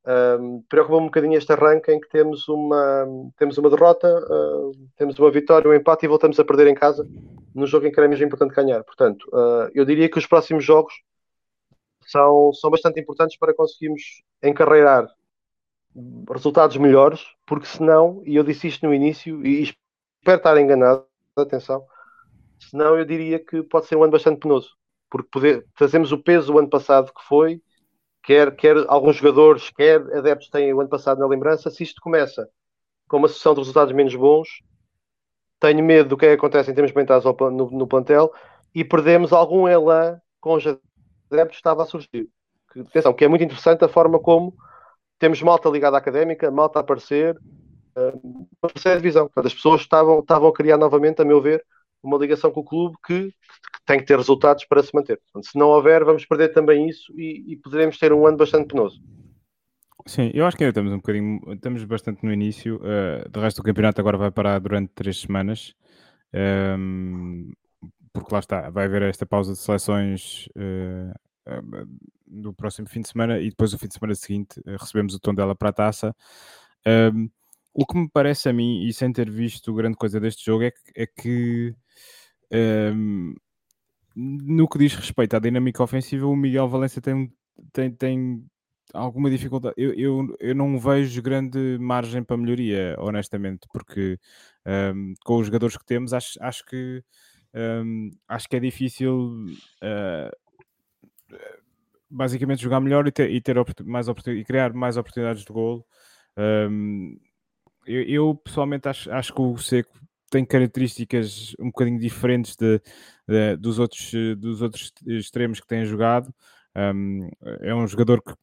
[0.04, 3.06] Um, preocupa um bocadinho este arranque em que temos uma,
[3.38, 7.08] temos uma derrota, uh, temos uma vitória, um empate e voltamos a perder em casa
[7.54, 8.84] no jogo em que era mesmo importante ganhar.
[8.84, 10.94] Portanto, uh, eu diria que os próximos jogos
[12.06, 15.08] são, são bastante importantes para conseguirmos encarreirar
[16.32, 21.86] resultados melhores, porque senão, e eu disse isto no início, e espero estar enganado, atenção,
[22.70, 24.76] Senão eu diria que pode ser um ano bastante penoso,
[25.10, 27.62] porque poder, fazemos o peso do ano passado que foi,
[28.24, 32.48] quer, quer alguns jogadores, quer adeptos têm o ano passado na lembrança, se isto começa
[33.08, 34.62] com uma sucessão de resultados menos bons,
[35.60, 38.32] tenho medo do que, é acontece em termos mentais no, no plantel
[38.74, 42.30] e perdemos algum elan com os adeptos que estava a surgir.
[42.72, 44.56] Que, atenção, que é muito interessante a forma como
[45.20, 47.38] temos malta ligada à académica, malta a aparecer,
[47.96, 49.30] uh, a terceira divisão.
[49.36, 51.64] As pessoas estavam, estavam a criar novamente, a meu ver,
[52.02, 53.32] uma ligação com o clube que
[53.92, 55.18] tem que ter resultados para se manter.
[55.18, 58.68] Portanto, se não houver, vamos perder também isso e, e poderemos ter um ano bastante
[58.68, 59.02] penoso.
[60.08, 62.78] Sim, eu acho que ainda estamos um bocadinho, estamos bastante no início.
[62.78, 65.76] Uh, resto do campeonato agora vai parar durante três semanas.
[66.34, 67.52] Um, ehm,
[68.14, 71.88] porque lá está, vai haver esta pausa de seleções uh,
[72.28, 75.20] no próximo fim de semana e depois o fim de semana seguinte uh, recebemos o
[75.20, 76.16] tom dela para a taça.
[76.86, 77.30] Um, ehm,
[77.74, 80.72] o que me parece a mim, e sem ter visto grande coisa deste jogo, é
[80.72, 81.76] que, é que
[82.52, 83.34] um,
[84.16, 87.32] no que diz respeito à dinâmica ofensiva, o Miguel Valência tem,
[87.72, 88.46] tem, tem
[88.94, 89.76] alguma dificuldade.
[89.78, 94.20] Eu, eu, eu não vejo grande margem para melhoria, honestamente, porque
[94.96, 97.04] um, com os jogadores que temos, acho, acho que
[97.54, 99.46] um, acho que é difícil
[99.84, 100.32] uh,
[102.10, 105.86] basicamente jogar melhor e ter, e ter mais e criar mais oportunidades de golo.
[106.38, 107.18] Um,
[107.86, 110.00] eu, eu, pessoalmente acho, acho que o Seco
[110.32, 112.82] tem características um bocadinho diferentes de,
[113.28, 116.34] de, dos, outros, dos outros extremos que tem jogado.
[116.76, 118.34] Um, é um jogador que,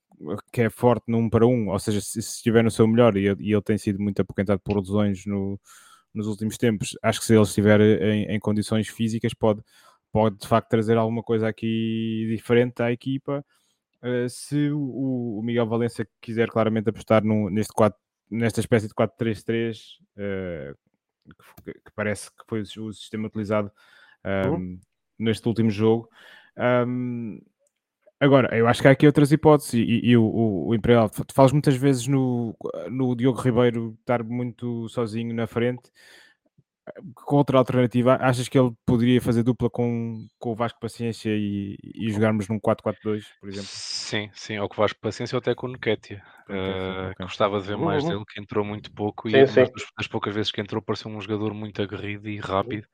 [0.52, 3.24] que, é forte num para um, ou seja, se, se estiver no seu melhor, e,
[3.40, 5.58] e, ele tem sido muito apoquentado por lesões no,
[6.12, 9.62] nos últimos tempos, acho que se ele estiver em, em, condições físicas, pode,
[10.12, 13.44] pode de facto trazer alguma coisa aqui diferente à equipa.
[14.02, 17.98] Uh, se o, o, Miguel Valença quiser claramente apostar no, neste 4
[18.30, 19.78] nesta espécie de 4-3-3
[20.16, 20.76] uh,
[21.64, 23.70] que, que, parece que foi o sistema utilizado
[24.24, 24.80] um, uhum.
[25.18, 26.08] neste último jogo.
[26.86, 27.40] Um,
[28.20, 31.32] agora, eu acho que há aqui outras hipóteses e, e o, o, o Imperial, tu
[31.32, 32.56] falas muitas vezes no,
[32.90, 35.90] no Diogo Ribeiro estar muito sozinho na frente.
[37.14, 41.76] Com outra alternativa, achas que ele poderia fazer dupla com, com o Vasco Paciência e,
[41.94, 43.68] e jogarmos num 4-4-2, por exemplo?
[43.70, 46.22] Sim, sim, ou com o Vasco Paciência ou até com o Nuketia.
[46.48, 47.26] Uh, okay.
[47.26, 48.10] Gostava de ver mais Uhum.
[48.10, 49.54] dele, que entrou muito pouco Sim, e sim.
[49.60, 52.86] das, das poucas vezes que entrou pareceu um jogador muito aguerrido e rápido.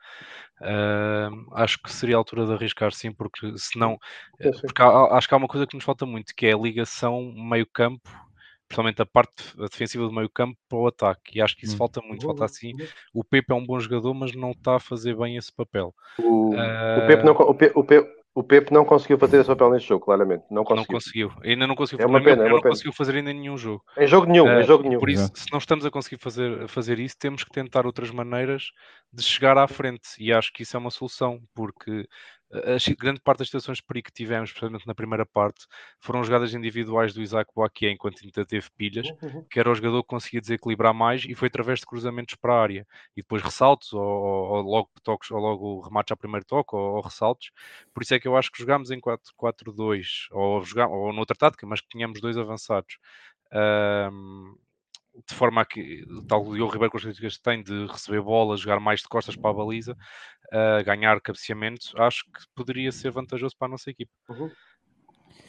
[0.60, 3.98] Uh, acho que seria a altura de arriscar sim, porque senão
[4.40, 4.60] Sim, sim.
[4.66, 7.32] porque há- acho que há uma coisa que nos falta muito, que é a ligação
[7.36, 8.08] meio-campo,
[8.74, 11.38] principalmente a parte defensiva do meio-campo para o ataque.
[11.38, 11.78] E acho que isso Hum.
[11.78, 12.26] falta muito.
[12.26, 12.72] Falta assim.
[13.12, 15.94] O Pepe é um bom jogador, mas não está a fazer bem esse papel.
[16.18, 19.38] O, Ah, o, Pepe não, co- o, Pe- o, Pe- o Pepe não conseguiu fazer
[19.38, 20.44] esse papel neste jogo, claramente.
[20.50, 20.86] Não Não conseguiu.
[20.86, 21.32] conseguiu.
[21.42, 22.04] Ainda não conseguiu.
[22.04, 22.70] É uma pena, é uma não pena.
[22.72, 23.82] conseguiu fazer ainda nenhum jogo.
[23.96, 25.00] Em jogo nenhum, Ah, em jogo e nenhum.
[25.00, 28.70] Por isso, se não estamos a conseguir fazer, fazer isso, temos que tentar outras maneiras
[29.12, 30.08] de chegar à frente.
[30.18, 32.06] E acho que isso é uma solução, porque
[32.58, 35.66] a, grande parte das situações de perigo que tivemos, especialmente na primeira parte,
[36.00, 39.46] foram jogadas individuais do Isaac Boaquier enquanto ainda teve pilhas, Uhum.
[39.50, 42.62] que era o jogador que conseguia desequilibrar mais e foi através de cruzamentos para a
[42.62, 42.86] área.
[43.16, 47.00] E depois ressaltos, ou, ou- logo toques, ou logo remates ao primeiro toque, ou, ou
[47.02, 47.50] ressaltos.
[47.92, 51.66] Por isso é que eu acho que jogámos em 4-4-2, ou, jogar, ou noutra tática,
[51.66, 52.98] mas que tínhamos dois avançados.
[53.52, 54.56] Ahm,
[55.28, 58.56] de forma a que, tal o Diogo Ribeiro com as que tem de receber bola,
[58.56, 59.96] jogar mais de costas para a baliza,
[60.52, 64.10] ah, ganhar cabeceamentos, acho que poderia ser vantajoso para a nossa equipe.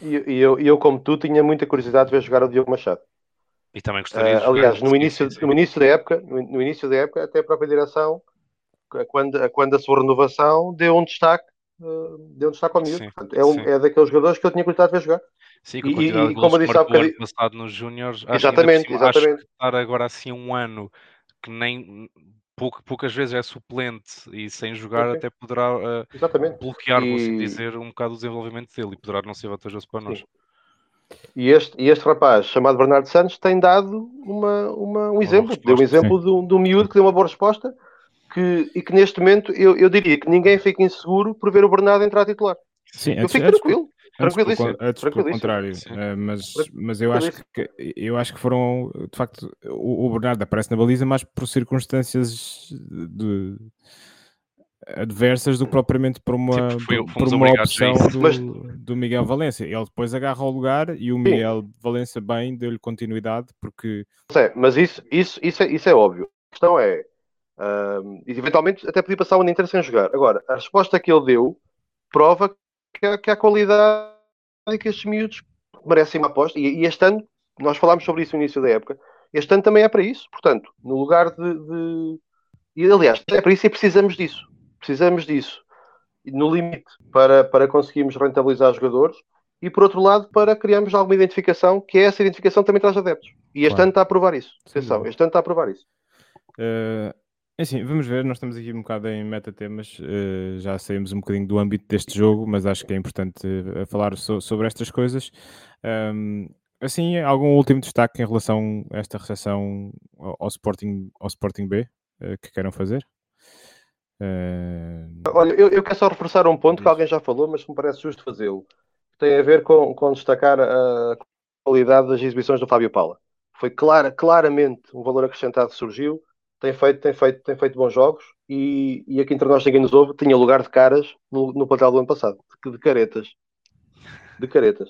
[0.01, 3.01] E, e eu, eu, como tu, tinha muita curiosidade de ver jogar o Diogo Machado.
[3.73, 6.61] E também gostaria Ah, de jogar- aliás, no início, no início da época, no, no
[6.61, 8.21] início da época, até a própria direção,
[9.07, 11.45] quando, quando a sua renovação deu um destaque,
[11.81, 12.97] ah, um destaque ao miúdo.
[12.97, 15.21] Sim, Portanto, é, um, é daqueles jogadores que eu tinha curiosidade de ver jogar.
[15.63, 18.95] Sim, com E- e- de como eu disse há bocadinho- passado nos Júniores, Exatamente, cima,
[18.95, 19.41] exatamente.
[19.43, 20.91] estar agora assim um ano
[21.41, 22.09] que nem
[22.55, 25.17] pouca- poucas vezes é suplente e sem jogar sim.
[25.17, 26.59] até poderá Exatamente.
[26.59, 30.01] bloquear, assim E- dizer, um bocado o desenvolvimento dele e poderá não ser vantajoso para
[30.01, 30.19] nós.
[30.19, 30.25] Sim.
[31.35, 35.55] E este, e este rapaz, chamado Bernardo Santos, tem dado uma, uma- um exemplo.
[35.57, 37.75] Deu um exemplo de um, de um miúdo que deu uma boa resposta
[38.35, 41.69] que, e que neste momento eu, eu diria que ninguém fica inseguro por ver o
[41.69, 42.57] Bernardo entrar titular.
[42.93, 43.89] Sim, Eu antes, fico tranquilo.
[44.19, 44.75] antes, Tranquilíssimo.
[44.79, 45.89] antes pelo contrário, Sim.
[45.97, 50.41] eh, mas, mas eu acho que eu acho que foram de facto o, o Bernardo
[50.41, 53.57] aparece na baliza mais por circunstâncias de,
[54.87, 58.95] adversas do que propriamente por uma, Sim, foi- por, uma a opção do, Mas- do
[58.95, 59.65] Miguel Valência.
[59.65, 64.77] Ele depois agarra o lugar e o Miguel Valência bem deu-lhe continuidade porque É, mas
[64.77, 66.25] isso, isso, isso, é, isso é óbvio.
[66.25, 67.03] A questão é,
[68.27, 70.13] e eventualmente até podia passar o ano inteiro sem jogar.
[70.13, 71.57] Agora, a resposta que ele deu
[72.11, 72.55] prova
[72.93, 74.13] que, que há qualidade
[74.69, 75.43] e que estes miúdos
[75.85, 76.59] merecem uma aposta.
[76.59, 77.25] E, e este ano,
[77.59, 78.99] nós falámos sobre isso no início da época,
[79.33, 80.27] este ano também é para isso.
[80.31, 81.53] Portanto, no lugar de.
[81.53, 82.19] de-
[82.75, 84.41] E aliás, é para isso e precisamos disso.
[84.79, 85.61] Precisamos disso.
[86.25, 89.15] No limite, para, para conseguirmos rentabilizar os jogadores.
[89.61, 93.29] E por outro lado, para criarmos alguma identificação, que é essa identificação também traz adeptos.
[93.53, 93.83] E este Claro.
[93.83, 94.51] ano está a provar isso.
[94.69, 95.85] Atenção, este ano está a provar isso.
[96.59, 97.15] Eh,
[97.57, 101.19] é assim, vamos ver, nós estamos aqui um bocado em metatemas, eh, já saímos um
[101.21, 104.91] bocadinho do âmbito deste jogo, mas acho que é importante eh, falar so- sobre estas
[104.91, 105.31] coisas.
[105.83, 106.47] Ahm,
[106.81, 111.87] assim, algum último destaque em relação a esta recepção ao, ao Sporting, ao Sporting B
[112.21, 113.05] eh, que queiram fazer?
[114.19, 117.69] Eh, Olha, eu, eu quero só reforçar um ponto que alguém já falou, mas que
[117.69, 118.65] me parece justo fazê-lo.
[119.17, 121.17] Tem a ver com, com destacar a
[121.63, 123.19] qualidade das exibições do Fábio Paula.
[123.59, 126.23] Foi clara, claramente um valor acrescentado que surgiu.
[126.59, 129.93] Tem feito, tem feito, tem feito bons jogos e, e aqui entre nós ninguém nos
[129.93, 130.15] ouve.
[130.15, 133.29] Tinha lugar de caras no, no plantel do ano passado, de, de caretas.
[134.39, 134.89] De caretas.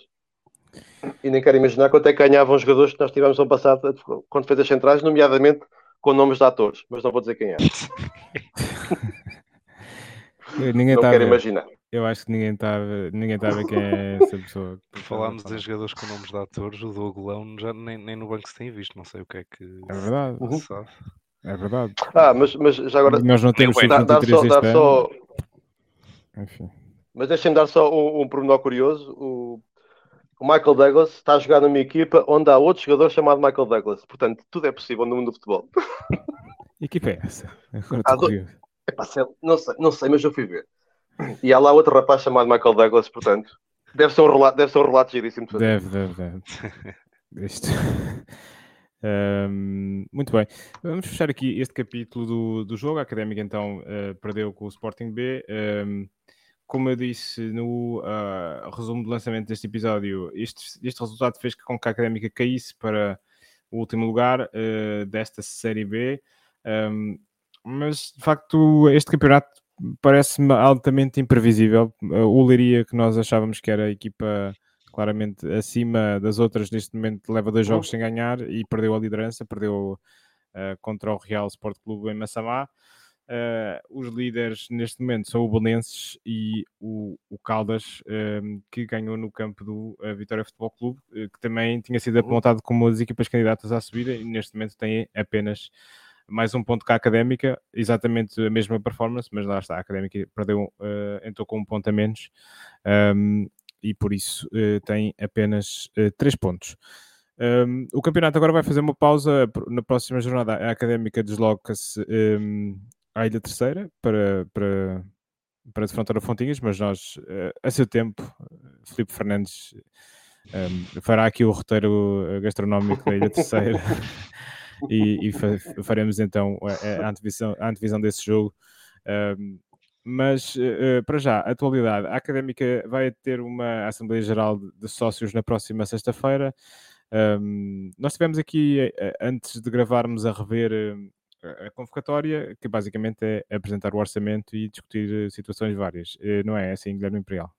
[1.24, 3.50] E nem quero imaginar quanto é que ganhavam os jogadores que nós tivemos no ano
[3.50, 3.94] passado
[4.30, 5.62] quando fez as centrais, nomeadamente
[6.02, 7.58] com nomes de atores, mas não vou dizer quem é.
[10.74, 11.28] ninguém Não quero ver.
[11.28, 11.66] imaginar.
[11.92, 14.80] Eu acho que ninguém está a ver, ninguém está a ver quem é essa pessoa.
[14.92, 18.50] Por falarmos em jogadores com nomes de atores, o Dougolão já nem, nem no banco
[18.50, 20.60] se tem visto, não sei o que é que É verdade, Uhum.
[21.46, 21.94] É verdade.
[22.14, 25.10] Ah, mas, mas já agora Nós não temos dar, dar sub-23 só, dar só,
[26.38, 26.70] Enfim.
[27.14, 29.12] mas deixem-me dar só um, um pormenor curioso.
[29.18, 29.62] O,
[30.40, 34.06] o Michael Douglas está a jogar numa equipa onde há outro jogador chamado Michael Douglas.
[34.06, 35.70] Portanto, tudo é possível no mundo do futebol.
[36.78, 37.50] Que equipa é essa?
[38.04, 38.48] Agora do-.
[38.88, 40.66] Epá, sei- não, sei, não sei, mas eu fui ver.
[41.42, 43.50] E há lá outro rapaz chamado Michael Douglas, portanto,
[43.96, 45.48] deve ser um relato, deve ser um relato giríssimo.
[45.54, 46.42] Deve, deve, deve.
[47.46, 47.68] Isto.
[49.06, 50.48] Ahm, muito bem.
[50.82, 52.98] Vamos fechar aqui este capítulo do, do jogo.
[52.98, 55.46] A Académica então eh, perdeu com o Sporting B.
[55.48, 56.08] Ahm,
[56.66, 61.78] como eu disse no ah, resumo do lançamento deste episódio, este, este resultado fez com
[61.78, 63.20] que a Académica caísse para
[63.70, 66.20] o último lugar eh, desta Série B.
[66.66, 67.18] Ahm,
[67.64, 69.62] mas de facto, este campeonato
[70.02, 71.94] parece-me altamente imprevisível.
[72.02, 74.56] O Leiria, que nós achávamos que era a equipa
[74.96, 79.46] claramente acima das outras, neste momento leva dois jogos sem ganhar e perdeu a liderança,
[79.46, 80.00] perdeu
[80.54, 82.70] uh, contra o Real Sport Clube em Massamá.
[83.28, 89.18] Uh, os líderes neste momento são o Belenenses e o, o Caldas, um, que ganhou
[89.18, 92.26] no campo do uh, Vitória Futebol Clube, uh, que também tinha sido uhum.
[92.26, 95.72] apontado como as equipas candidatas à subida e neste momento tem apenas
[96.28, 100.28] mais um ponto que a Académica, exatamente a mesma performance, mas lá está, a Académica
[100.34, 100.74] perdeu,
[101.24, 102.32] entrou com um ponto a menos
[103.16, 103.48] um,
[103.82, 104.48] e por isso
[104.86, 106.76] tem apenas três pontos.
[107.38, 110.56] Um, o campeonato agora vai fazer uma pausa na próxima jornada.
[110.56, 112.80] A académica desloca-se um,
[113.14, 115.04] à Ilha Terceira para, para,
[115.74, 118.24] para defrontar a Fontinhas, mas nós, uh, a seu tempo,
[118.86, 119.76] Filipe Fernandes
[120.54, 123.82] um, fará aqui o roteiro eh, gastronómico da Ilha Terceira
[124.92, 128.54] e, e fa faremos então a, a, antevisão, a antevisão desse jogo.
[130.06, 135.44] Mas uh, para já, atualidade, a Académica vai ter uma Assembleia Geral de Sócios na
[135.44, 136.54] próxima sexta-feira.
[137.12, 140.72] Um, nós tivemos aqui, antes de gravarmos, a rever
[141.46, 146.18] a convocatória, que basicamente é apresentar o orçamento e discutir eh, situações várias.
[146.22, 147.54] Eh, não é assim, Guilherme Imperial?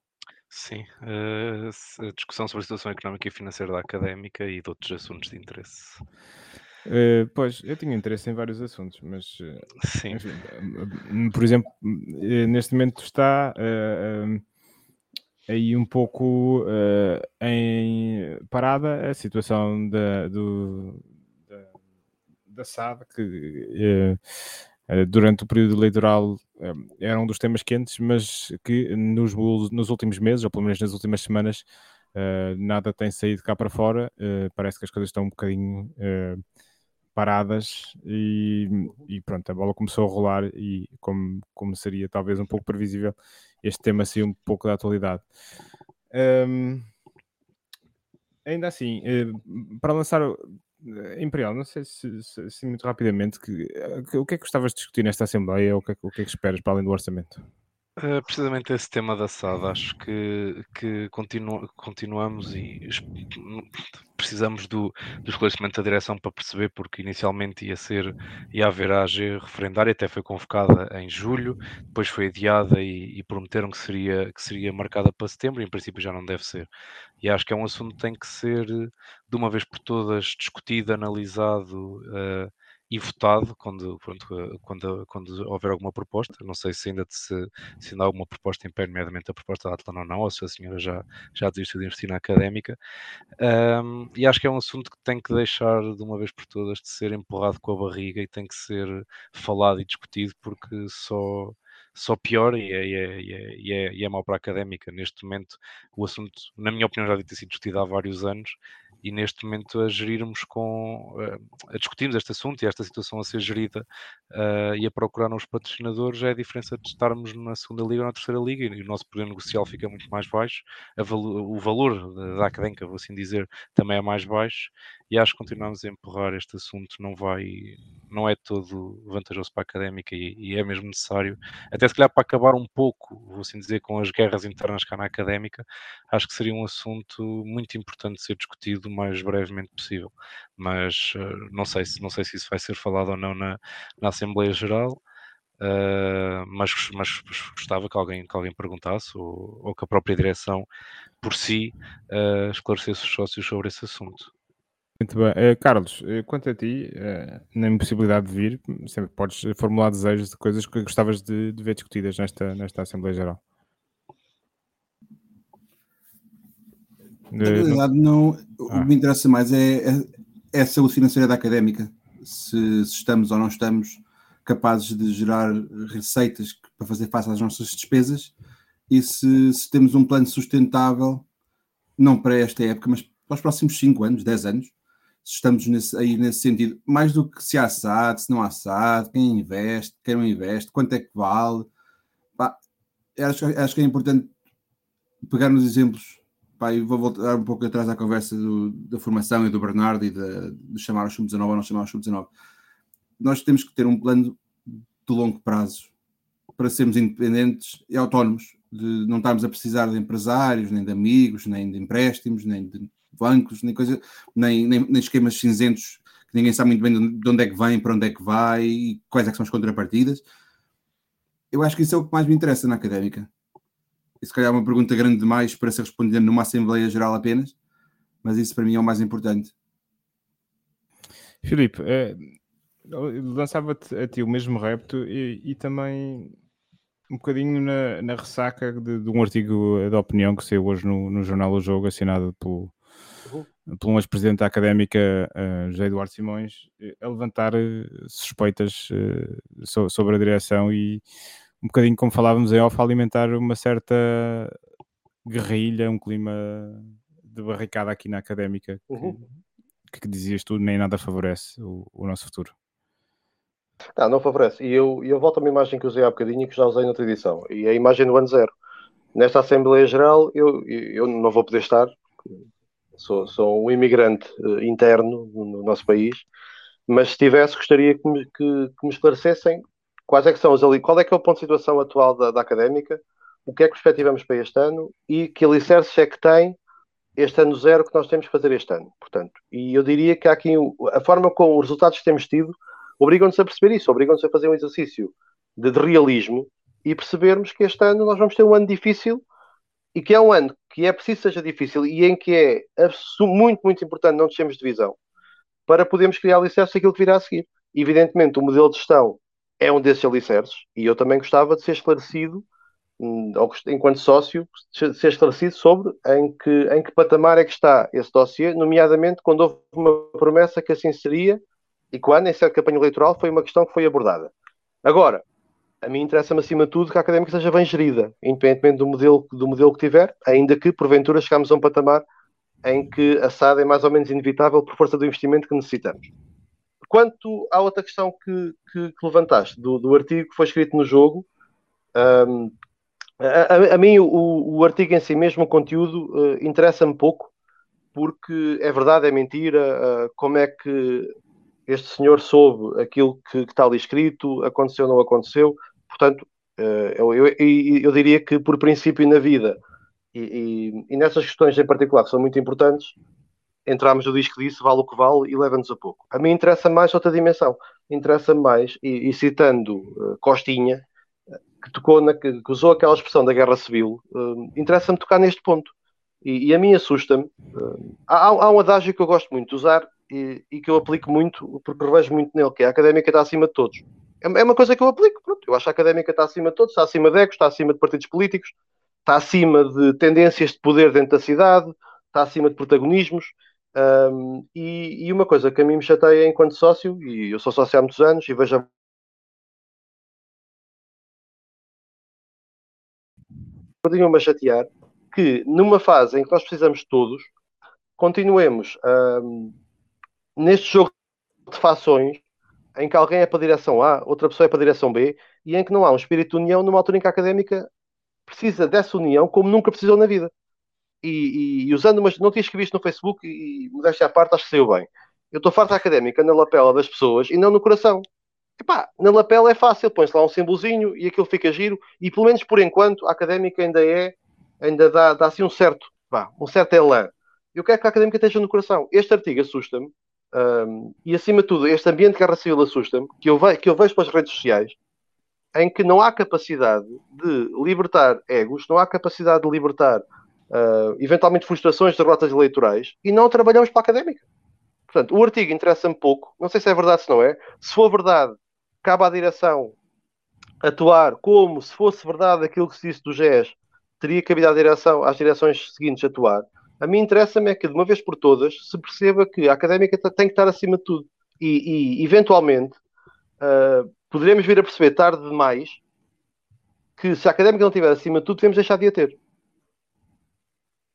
[0.49, 5.29] Sim, a discussão sobre a situação económica e financeira da académica e de outros assuntos
[5.29, 6.01] de interesse.
[6.87, 9.37] Uh, pois, eu tinha interesse em vários assuntos, mas
[9.83, 10.13] Sim.
[10.15, 10.31] Enfim,
[11.33, 14.41] por exemplo, neste momento está uh,
[15.49, 16.65] aí um pouco
[17.41, 21.03] em parada a situação da, do,
[22.45, 24.17] da SAD, que
[24.89, 29.35] uh, durante o período eleitoral uh, era um dos temas quentes, mas que nos,
[29.71, 31.63] nos últimos meses, ou pelo menos nas últimas semanas,
[32.57, 34.11] nada tem saído cá para fora.
[34.55, 35.93] parece que as coisas estão um bocadinho
[37.17, 38.69] paradas e,
[39.07, 43.11] e, pronto, a bola começou a rolar e como, como seria talvez um pouco previsível,
[43.63, 45.23] este tema saiu um pouco da atualidade.
[46.13, 46.79] Um,
[48.45, 49.01] ainda assim,
[49.81, 53.65] para lançar eh, Imperial, não sei se, se, se muito rapidamente, que,
[54.11, 56.11] que, o que é que gostavas de discutir nesta Assembleia ou o que, é, o
[56.11, 57.43] que é que esperas para além do orçamento?
[58.27, 62.87] Precisamente esse tema da SAD, acho que, que continu, continuamos e
[64.27, 68.13] precisamos do, do esclarecimento da direção para perceber, porque inicialmente ia ser,
[68.53, 73.23] ia haver a AG referendária, até foi convocada em julho, depois foi adiada e, e,
[73.23, 76.67] prometeram que seria, que seria marcada para setembro, e em princípio já não deve ser.
[77.23, 80.25] E acho que é um assunto que tem que ser, de uma vez por todas,
[80.37, 81.97] discutido, analisado.
[82.07, 82.51] Uh,
[82.89, 86.35] e votado quando, pronto, eh, quando, quando houver alguma proposta.
[86.43, 87.35] Não sei se ainda, se,
[87.79, 90.31] se ainda há alguma proposta em pé, nomeadamente a proposta da Atlanta ou não, ou
[90.31, 92.77] se a senhora já, já desistiu de investir na académica.
[93.41, 96.45] Um, e acho que é um assunto que tem que deixar de uma vez por
[96.45, 98.87] todas de ser empurrado com a barriga e tem que ser
[99.33, 101.51] falado e discutido porque só
[101.93, 104.37] só piora e é, e, é, e, é, e, é, e é mau para a
[104.37, 104.91] académica.
[104.91, 105.57] Neste momento,
[105.95, 108.51] o assunto, na minha opinião, já deve ter sido discutido há vários anos
[109.03, 113.23] e neste momento a gerirmos com, uh, a discutirmos este assunto e esta situação a
[113.23, 113.85] ser gerida
[114.31, 118.07] uh, e a procurar nos patrocinadores é a diferença de estarmos na segunda liga ou
[118.07, 120.63] na terceira liga e o nosso poder negocial fica muito mais baixo,
[120.97, 124.69] o valor da académica, vou assim dizer, também é mais baixo
[125.09, 127.45] e acho que continuamos a empurrar este assunto não vai,
[128.09, 131.37] não é todo vantajoso para a académica e, e, é mesmo necessário,
[131.71, 134.97] até se calhar para acabar um pouco, vou assim dizer, com as guerras internas cá
[134.97, 135.65] na académica,
[136.11, 140.11] acho que seria um assunto muito importante ser discutido o mais brevemente possível,
[140.55, 143.57] mas uh, não sei se não sei se isso vai ser falado ou não na,
[144.01, 145.01] na Assembleia Geral.
[145.59, 147.09] Uh, mas, mas
[147.57, 150.67] gostava que alguém, que alguém perguntasse ou, ou que a própria direção
[151.21, 151.73] por si
[152.11, 154.36] uh, esclarecesse os sócios sobre esse assunto.
[154.99, 155.29] Muito bem.
[155.29, 160.31] Uh, Carlos, uh, quanto a ti, uh, na impossibilidade de vir, sempre podes formular desejos
[160.31, 163.43] de coisas que gostavas de, de ver discutidas nesta, nesta Assembleia Geral.
[167.31, 168.97] Na realidade, não, o que me ah.
[168.97, 170.03] interessa mais é, é,
[170.53, 171.91] é, a saúde financeira da académica.
[172.23, 174.01] Se, se, estamos ou não estamos
[174.43, 175.53] capazes de gerar
[175.89, 178.33] receitas para fazer face às nossas despesas
[178.89, 181.25] e se, se temos um plano sustentável,
[181.97, 184.71] não para esta época, mas para os próximos 5 anos, 10 anos,
[185.27, 188.49] se estamos nesse, aí nesse sentido, mais do que se há SAD, se não há
[188.49, 191.65] SAD, quem investe, quem não investe, quanto é que vale.
[192.37, 192.57] Pá,
[193.19, 194.25] acho, acho que é importante
[195.29, 196.21] pegar nos exemplos.
[196.57, 200.05] Pá, e vou voltar um pouco atrás à conversa do, da formação e do Bernardo
[200.05, 202.25] e de, de chamar o sub-19 ou não chamar o sub-19.
[203.19, 205.89] Nós temos que ter um plano de longo prazo
[206.55, 211.45] para sermos independentes e autónomos, de não estarmos a precisar de empresários, nem de amigos,
[211.45, 213.99] nem de empréstimos, nem de bancos, nem, coisa,
[214.35, 217.79] nem, nem, nem, esquemas cinzentos que ninguém sabe muito bem de onde é que vem,
[217.79, 220.21] para onde é que vai e quais é que são as contrapartidas.
[221.51, 223.29] Eu acho que isso é o que mais me interessa na académica.
[224.21, 227.55] Isso, se calhar, é uma pergunta grande demais para ser respondida numa Assembleia Geral apenas,
[228.21, 229.53] mas isso para mim é o mais importante.
[231.43, 232.17] Filipe, é,
[232.89, 236.31] lançava-te a ti o mesmo repto e, e também
[237.09, 241.09] um bocadinho na, na ressaca de, de, um artigo de opinião que saiu hoje no,
[241.09, 242.71] no jornal O Jogo, assinado pelo,
[243.79, 248.89] pelo ex-presidente da académica uh, José Eduardo Simões, eh, a levantar uh, suspeitas
[249.63, 251.01] so, sobre a direção e
[251.61, 253.95] um bocadinho como falávamos em off, alimentar uma certa
[255.27, 256.31] guerrilha, um clima
[257.23, 259.17] de barricada aqui na académica uhum.
[259.91, 262.53] que, que, dizias tu nem nada favorece o, o nosso futuro.
[263.97, 264.63] Não, não favorece.
[264.63, 266.83] E eu, eu volto a uma imagem que usei há bocadinho e que já usei
[266.83, 267.43] noutra edição.
[267.49, 268.51] E a imagem do ano zero.
[269.13, 271.87] Nesta Assembleia Geral, eu, eu não vou poder estar.
[272.97, 276.15] Sou, sou um imigrante uh, interno no nosso país.
[276.87, 279.61] Mas se estivesse, gostaria que me, que, que me esclarecessem
[280.05, 282.15] quais é que são os ali, qual é que é o ponto de situação atual
[282.15, 282.99] da, da académica,
[283.45, 286.55] o que é que perspectivamos para este ano e que alicerces é que tem
[287.15, 288.91] este ano zero que nós temos que fazer este ano.
[288.99, 290.53] Portanto, e eu diria que aqui
[290.93, 292.51] a forma como os resultados que temos tido
[292.99, 295.11] obrigam-nos a perceber isso, obrigam-nos a fazer um exercício
[295.55, 296.47] de, de, realismo
[296.85, 299.21] e percebermos que este ano nós vamos ter um ano difícil
[299.97, 302.87] e que é um ano que é preciso seja difícil e em que é
[303.19, 304.95] muito, muito importante não descermos de visão
[305.65, 307.47] para podermos criar alicerces aquilo que virá a seguir.
[307.73, 309.17] Evidentemente, o modelo de gestão
[309.59, 312.43] é um desses alicerces e eu também gostava de ser esclarecido
[312.99, 313.33] hum,
[313.65, 318.53] enquanto sócio, ser esclarecido sobre em que, em que patamar é que está esse dossiê,
[318.53, 321.41] nomeadamente quando houve uma promessa que assim seria
[321.91, 324.31] e quando, em certa campanha eleitoral, foi uma questão que foi abordada.
[324.83, 325.23] Agora,
[325.81, 329.27] a mim interessa-me acima de tudo que a académica seja bem gerida, independentemente do modelo,
[329.31, 332.03] do modelo que tiver, ainda que porventura chegamos a um patamar
[332.65, 336.07] em que a SAD é mais ou menos inevitável por força do investimento que necessitamos.
[336.89, 340.83] Quanto à outra questão que, que, que levantaste, do, do, artigo que foi escrito no
[340.83, 341.25] jogo,
[342.27, 342.51] um,
[343.19, 347.29] a, a, a, mim o, o, artigo em si mesmo, o conteúdo, uh, interessa-me pouco,
[347.93, 351.07] porque é verdade, é mentira, uh, como é que
[351.67, 355.55] este senhor soube aquilo que, que está ali escrito, aconteceu ou não aconteceu,
[355.89, 356.25] portanto,
[356.59, 359.57] uh, eu, eu, eu, diria que por princípio na vida,
[360.13, 362.93] e, e, e nessas questões em particular que são muito importantes,
[363.67, 366.05] entramos no disco disso, vale o que vale e leva-nos a pouco.
[366.09, 367.57] A mim interessa mais outra dimensão.
[367.89, 370.81] Interessa mais, e, e citando uh, Costinha,
[371.63, 375.69] que tocou na, que, usou aquela expressão da guerra civil, uh, interessa-me tocar neste ponto.
[376.23, 377.25] E, e a mim assusta-me.
[377.53, 380.75] Uh, há, há, um adágio que eu gosto muito de usar e, e, que eu
[380.77, 383.83] aplico muito, porque revejo muito nele, que é a académica está acima de todos.
[384.23, 385.21] É, é uma coisa que eu aplico.
[385.23, 385.41] Pronto.
[385.47, 387.73] Eu acho que a académica está acima de todos, está acima de egos, está acima
[387.73, 388.53] de partidos políticos,
[388.99, 391.73] está acima de tendências de poder dentro da cidade,
[392.07, 393.33] está acima de protagonismos.
[393.75, 397.51] Um, e, e, uma coisa que a mim me chateia enquanto sócio, e eu sou
[397.51, 398.65] sócio há muitos anos e vejo
[403.83, 404.65] continua-me a chatear
[405.13, 407.23] que numa fase em que nós precisamos todos,
[407.95, 408.77] continuemos
[409.23, 409.53] um,
[410.37, 410.91] neste jogo
[411.51, 412.19] de fações
[412.77, 415.17] em que alguém é para a direção A, outra pessoa é para a direção B,
[415.45, 417.69] e em que não há um espírito de união numa altura em que a académica
[418.25, 420.31] precisa dessa união como nunca precisou na vida
[421.03, 424.45] e, e, e usando umas notícias que viste no Facebook e modéstia à parte, acho
[424.45, 424.87] que saiu bem.
[425.31, 428.01] Eu estou farto da académica na lapela das pessoas e não no coração.
[428.59, 432.25] Epá, na lapela é fácil, põe-se lá um símbolozinho e aquilo fica giro, e pelo
[432.25, 434.15] menos por enquanto a académica ainda é,
[434.59, 437.09] ainda dá, dá assim um certo, pá, um certo elan.
[437.53, 438.87] Eu quero que a académica esteja no coração.
[438.91, 439.91] Este artigo assusta-me,
[440.33, 443.75] um, e acima de tudo, este ambiente de guerra civil assusta-me, que eu, que eu
[443.75, 444.73] vejo pelas redes sociais,
[445.55, 451.45] em que não há capacidade de libertar egos, não há capacidade de libertar uh, eventualmente
[451.45, 454.21] frustrações de derrotas eleitorais, e não trabalhamos para a académica.
[454.85, 457.37] Portanto, o artigo interessa-me pouco, não sei se é verdade se não é.
[457.59, 458.33] Se for verdade,
[458.81, 459.73] cabe à direção
[460.61, 463.53] atuar como se fosse verdade aquilo que se disse do GES,
[463.99, 466.43] teria cabido à direção, às direções seguintes atuar.
[466.79, 469.97] A mim interessa-me é que, de uma vez por todas, se perceba que a académica
[470.11, 471.05] tem que estar acima de tudo.
[471.39, 472.77] E, e eventualmente,
[473.41, 475.69] uh, poderemos vir a perceber tarde demais
[476.99, 479.17] que se a académica não estiver acima de tudo, devemos deixar de a ter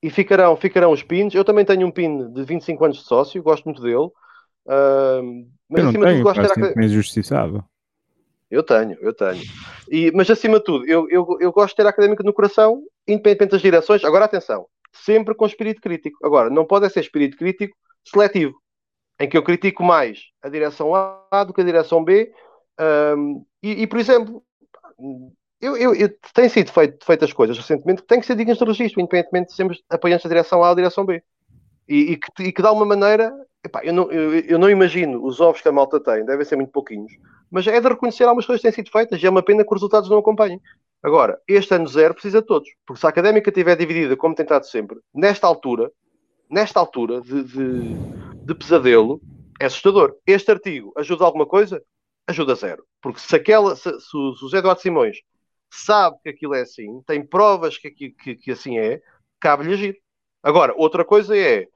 [0.03, 1.33] e ficarão, ficarão os pins.
[1.35, 4.11] Eu também tenho um pin de 25 anos de sócio, gosto muito dele.
[4.67, 6.89] Uh, mas eu acima tenho, de tudo gosto de ter.
[6.89, 7.65] justiçado.
[8.51, 9.43] Eu tenho, eu tenho.
[9.89, 12.83] E, mas acima de tudo, eu, eu, eu gosto de ter a académica no coração,
[13.07, 14.05] independente das direções.
[14.05, 16.25] Agora atenção, sempre com espírito crítico.
[16.25, 18.55] Agora, não pode ser espírito crítico seletivo,
[19.19, 22.33] em que eu critico mais a direção A do que a direção B.
[23.17, 24.43] Um, e, e, por exemplo,
[25.61, 26.11] eu, eu, eu
[26.49, 29.83] sido feito, feitas coisas recentemente que têm que ser dignas de registro, independentemente de sermos
[29.89, 31.23] apoiantes da direção A ou da direção B.
[31.89, 33.33] E, e, que, e que dá uma maneira.
[33.65, 36.57] Epá, eu, não, eu, eu, não imagino os ovos que a malta tem, devem ser
[36.57, 37.13] muito pouquinhos,
[37.49, 39.69] mas é de reconhecer algumas coisas que têm sido feitas e é uma pena que
[39.69, 40.61] os resultados não acompanhem.
[41.03, 44.45] Agora, este ano zero precisa de todos, porque se a académica estiver dividida, como tem
[44.45, 45.91] estado sempre, nesta altura,
[46.49, 47.95] nesta altura de, de,
[48.45, 49.21] de pesadelo,
[49.61, 50.15] é assustador.
[50.27, 51.83] Este artigo ajuda alguma coisa?
[52.27, 52.85] Ajuda zero.
[53.01, 55.19] Porque se, aquela, se, se o José Eduardo Simões
[55.73, 59.01] sabe que aquilo é assim, tem provas que, que, que assim é,
[59.41, 59.99] cabe-lhe agir.
[60.43, 61.67] Agora, outra coisa é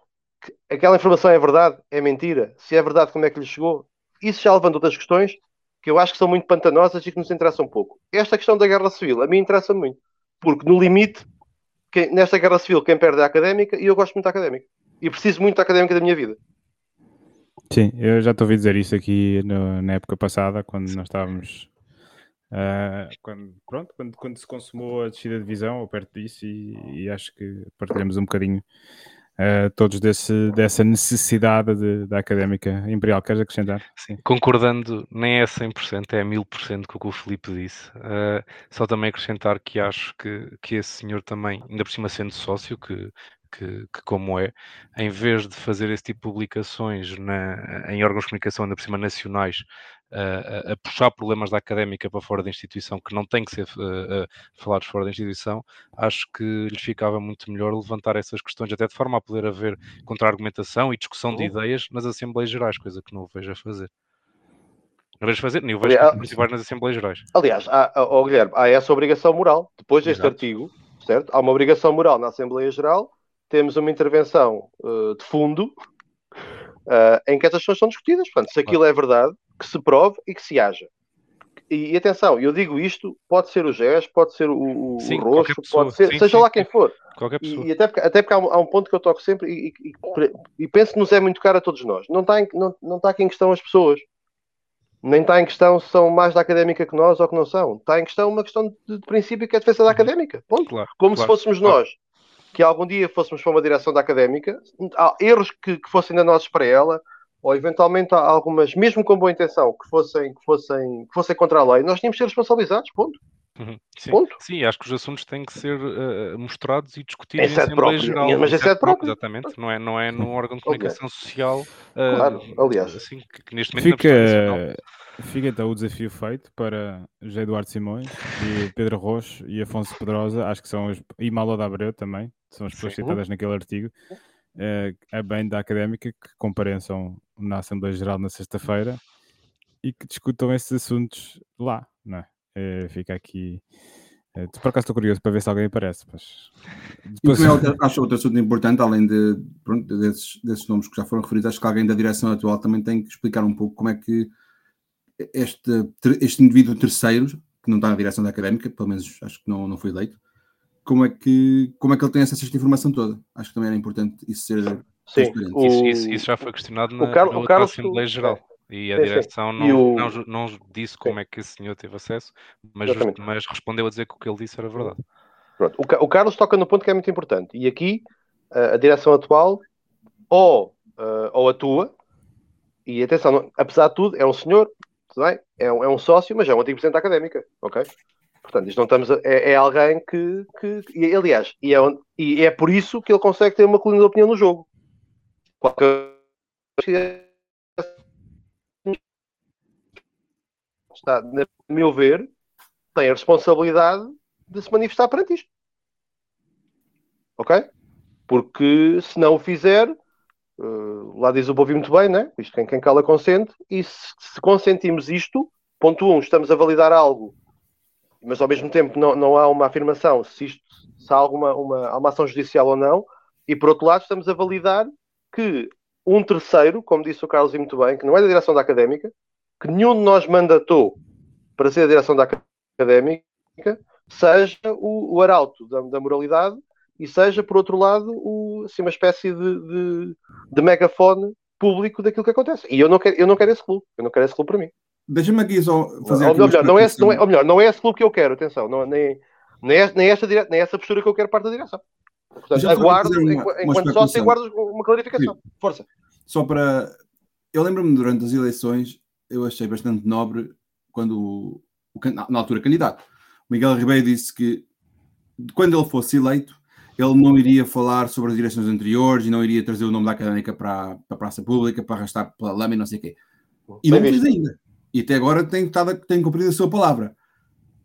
[0.41, 2.55] que aquela informação é verdade, é mentira.
[2.59, 3.89] Se é verdade, como é que lhe chegou?
[4.23, 5.37] Isso já levanta outras questões
[5.87, 7.97] que eu acho que são muito pantanosas e que nos interessam pouco.
[8.11, 9.97] Esta questão da guerra civil, a mim interessa muito.
[10.41, 11.25] Porque, no limite,
[11.93, 14.67] quem, nesta guerra civil, quem perde é a académica e eu gosto muito da académica.
[15.01, 16.37] E preciso muito da académica da minha vida.
[17.73, 21.71] Sim, eu já te ouvi dizer isso aqui no, na época passada, quando nós estávamos.
[22.51, 27.05] Uh, quando, pronto, quando, quando se consumou a descida de divisão, ou perto disso, e,
[27.05, 28.61] e acho que partilhamos um bocadinho
[29.39, 33.23] uh, todos desse, dessa necessidade de, da académica imperial.
[33.23, 33.83] Queres acrescentar?
[33.97, 37.89] Sim, concordando, nem é 100%, é 1000% com o que o Felipe disse.
[37.97, 42.33] Uh, só também acrescentar que acho que, que esse senhor também, ainda por cima sendo
[42.33, 43.11] sócio, que
[43.57, 44.53] que, que, como é,
[44.99, 48.83] em vez de fazer esse tipo de publicações na, em órgãos de comunicação, ainda por
[48.83, 49.65] cima nacionais,
[50.19, 53.65] a, a, puxar problemas da académica para fora da instituição, que não têm que ser
[53.65, 55.65] uh, falados fora da instituição,
[55.97, 59.79] acho que lhe ficava muito melhor levantar essas questões, até de forma a poder haver
[60.05, 61.49] contra-argumentação e discussão de uhum.
[61.49, 63.91] ideias nas Assembleias Gerais, coisa que não o vejo a fazer.
[65.21, 67.21] Não vejo fazer, nem o vejo participar nas Assembleias Gerais.
[67.35, 69.71] Aliás, há, oh, Guilherme, há essa obrigação moral.
[69.79, 70.35] Depois deste Exato.
[70.35, 70.71] artigo,
[71.07, 71.31] certo?
[71.33, 73.11] Há uma obrigação moral na Assembleia Geral
[73.49, 78.29] temos uma intervenção uh, de fundo uh, em que essas questões são discutidas.
[78.31, 80.87] Portanto, se aquilo é verdade, que se prove e que se haja.
[81.69, 85.19] E, e atenção, eu digo isto, pode ser o GES, pode ser o, o sim,
[85.19, 86.93] rosto, pode ser, sim, seja sim, lá quem for.
[87.41, 89.51] E, e, até porque, até porque há, um, há, um, ponto que eu toco sempre
[89.51, 89.93] e, e,
[90.61, 92.07] e penso que nos é muito caro a todos nós.
[92.09, 93.99] Não está, em, não, não está aqui em questão as pessoas.
[95.03, 97.77] Nem está em questão se são mais da académica que nós ou que não são.
[97.77, 99.91] Está em questão uma questão de, de princípio que é a defesa da uhum.
[99.91, 100.45] académica.
[100.47, 100.69] Ponto.
[100.69, 101.79] Claro, Como claro, se fôssemos claro.
[101.79, 101.89] nós
[102.53, 104.59] que algum dia fôssemos para uma direção da académica,
[104.97, 107.03] há erros que, que fossem danosos para ela,
[107.47, 111.61] ou eventualmente há algumas, mesmo com boa intenção, que fossem, que fossem, que fossem contra
[111.61, 113.21] a lei, nós tínhamos de ser responsabilizados, ponto.
[113.57, 114.11] Uhum, sim.
[114.11, 114.37] Ponto.
[114.41, 118.37] sim, acho que os assuntos têm que ser uh, mostrados e discutidos em Assembleia Geral.
[118.37, 119.07] Mas é próprio.
[119.07, 121.19] Exatamente, não é, não é num órgão de comunicação okay.
[121.21, 121.61] social.
[121.61, 122.97] Uh, claro, aliás.
[122.97, 124.77] Assim, que, que neste momento Fica,
[125.23, 128.09] Fica então o desafio feito para José Eduardo Simões
[128.43, 132.31] e Pedro Roxo e Afonso Pedrosa, acho que são os, e Malo da Abreu também,
[132.51, 133.03] são as pessoas Sim.
[133.03, 133.89] citadas naquele artigo,
[134.59, 138.99] é, a bem da académica que compareçam na Assembleia Geral na sexta-feira
[139.83, 142.27] e que discutam esses assuntos lá, não é?
[142.55, 143.63] é fica aqui.
[144.35, 146.05] É, por acaso estou curioso para ver se alguém aparece.
[146.13, 146.51] Mas...
[147.23, 147.41] Depois...
[147.49, 151.47] Outro, acho outro assunto importante, além de, pronto, desses, desses nomes que já foram referidos,
[151.47, 154.29] acho que alguém da direção atual também tem que explicar um pouco como é que
[155.33, 155.71] este,
[156.21, 157.27] este indivíduo terceiro,
[157.63, 160.19] que não está na direção da académica, pelo menos acho que não, não foi eleito,
[160.85, 163.19] como é, que, como é que ele tem acesso a esta informação toda?
[163.35, 164.85] Acho que também era importante isso ser.
[165.07, 165.67] Sim, o...
[165.67, 168.39] isso, isso, isso, já foi questionado na, Carlos, na Carlos, Assembleia Geral.
[168.69, 169.59] E a sim, direção sim.
[169.59, 169.97] Não, o...
[169.97, 172.33] não, não, disse como é que esse senhor teve acesso,
[172.75, 174.97] mas, mas respondeu a dizer que o que ele disse era verdade.
[175.57, 175.77] Pronto.
[175.79, 177.57] O, o Carlos toca no ponto que é muito importante.
[177.57, 178.03] E aqui
[178.51, 179.61] a, direção atual
[180.29, 181.95] ou, uh, ou atua,
[182.87, 184.69] e atenção, apesar de tudo, é um senhor?
[185.59, 187.83] É um, é um sócio, mas é um antigo presidente da académica, ok?
[188.43, 191.79] Portanto, isto não estamos a, é, é, alguém que, que e, aliás, e é,
[192.19, 194.69] e é por isso que ele consegue ter uma coluna de opinião no jogo.
[200.95, 201.23] Está, a
[201.69, 202.29] meu ver,
[202.95, 204.05] tem a responsabilidade
[204.49, 205.49] de se manifestar perante isto.
[207.37, 207.69] Ok?
[208.27, 209.95] Porque se não o fizer,
[210.59, 212.33] Uh, lá diz o Bovi muito bem, né?
[212.39, 216.93] Isto quem, quem cala consente, e se, se, consentimos isto, ponto um, estamos a validar
[216.93, 217.35] algo,
[218.23, 220.63] mas ao mesmo tempo não, não há uma afirmação se, isto,
[220.99, 223.05] se há alguma uma, uma ação judicial ou não,
[223.47, 224.87] e por outro lado estamos a validar
[225.37, 225.69] que
[226.07, 229.13] um terceiro, como disse o Carlos muito bem, que não é da direção da académica,
[229.61, 230.99] que nenhum de nós mandatou
[231.55, 232.27] para ser a direção da
[232.79, 233.23] académica,
[234.09, 236.57] seja o, o arauto da, da moralidade
[236.99, 240.17] e seja, por outro lado, o, assim, uma espécie de, de,
[240.53, 242.67] de, megafone público daquilo que acontece.
[242.71, 244.59] E eu não quero, eu não quero esse clube, eu não quero esse clube para
[244.59, 244.71] mim.
[245.07, 246.25] Deixa-me aqui só fazer.
[246.25, 248.11] Ou, aqui melhor, não é, não é, ou melhor, não é esse clube que eu
[248.11, 249.21] quero, atenção, não, nem,
[249.63, 251.81] nem, é, nem, esta, nem essa postura que eu quero parte da direção.
[252.41, 255.35] Portanto, aguardo, uma, enquanto sócio, aguardo uma clarificação.
[255.35, 255.51] Sim.
[255.61, 255.87] Força.
[256.27, 256.95] Só para.
[257.53, 260.53] Eu lembro-me durante as eleições, eu achei bastante nobre
[260.93, 261.63] quando o,
[261.95, 263.03] o na altura candidato,
[263.49, 264.65] Miguel Ribeiro disse que
[265.55, 266.55] quando ele fosse eleito,
[266.99, 270.13] ele não iria falar sobre as direções anteriores e não iria trazer o nome da
[270.13, 273.17] académica para, para a praça pública, para arrastar pela lama e não sei o quê.
[273.85, 274.59] E Bem não fez ainda.
[274.95, 277.15] E até agora tem, estado, tem cumprido a sua palavra.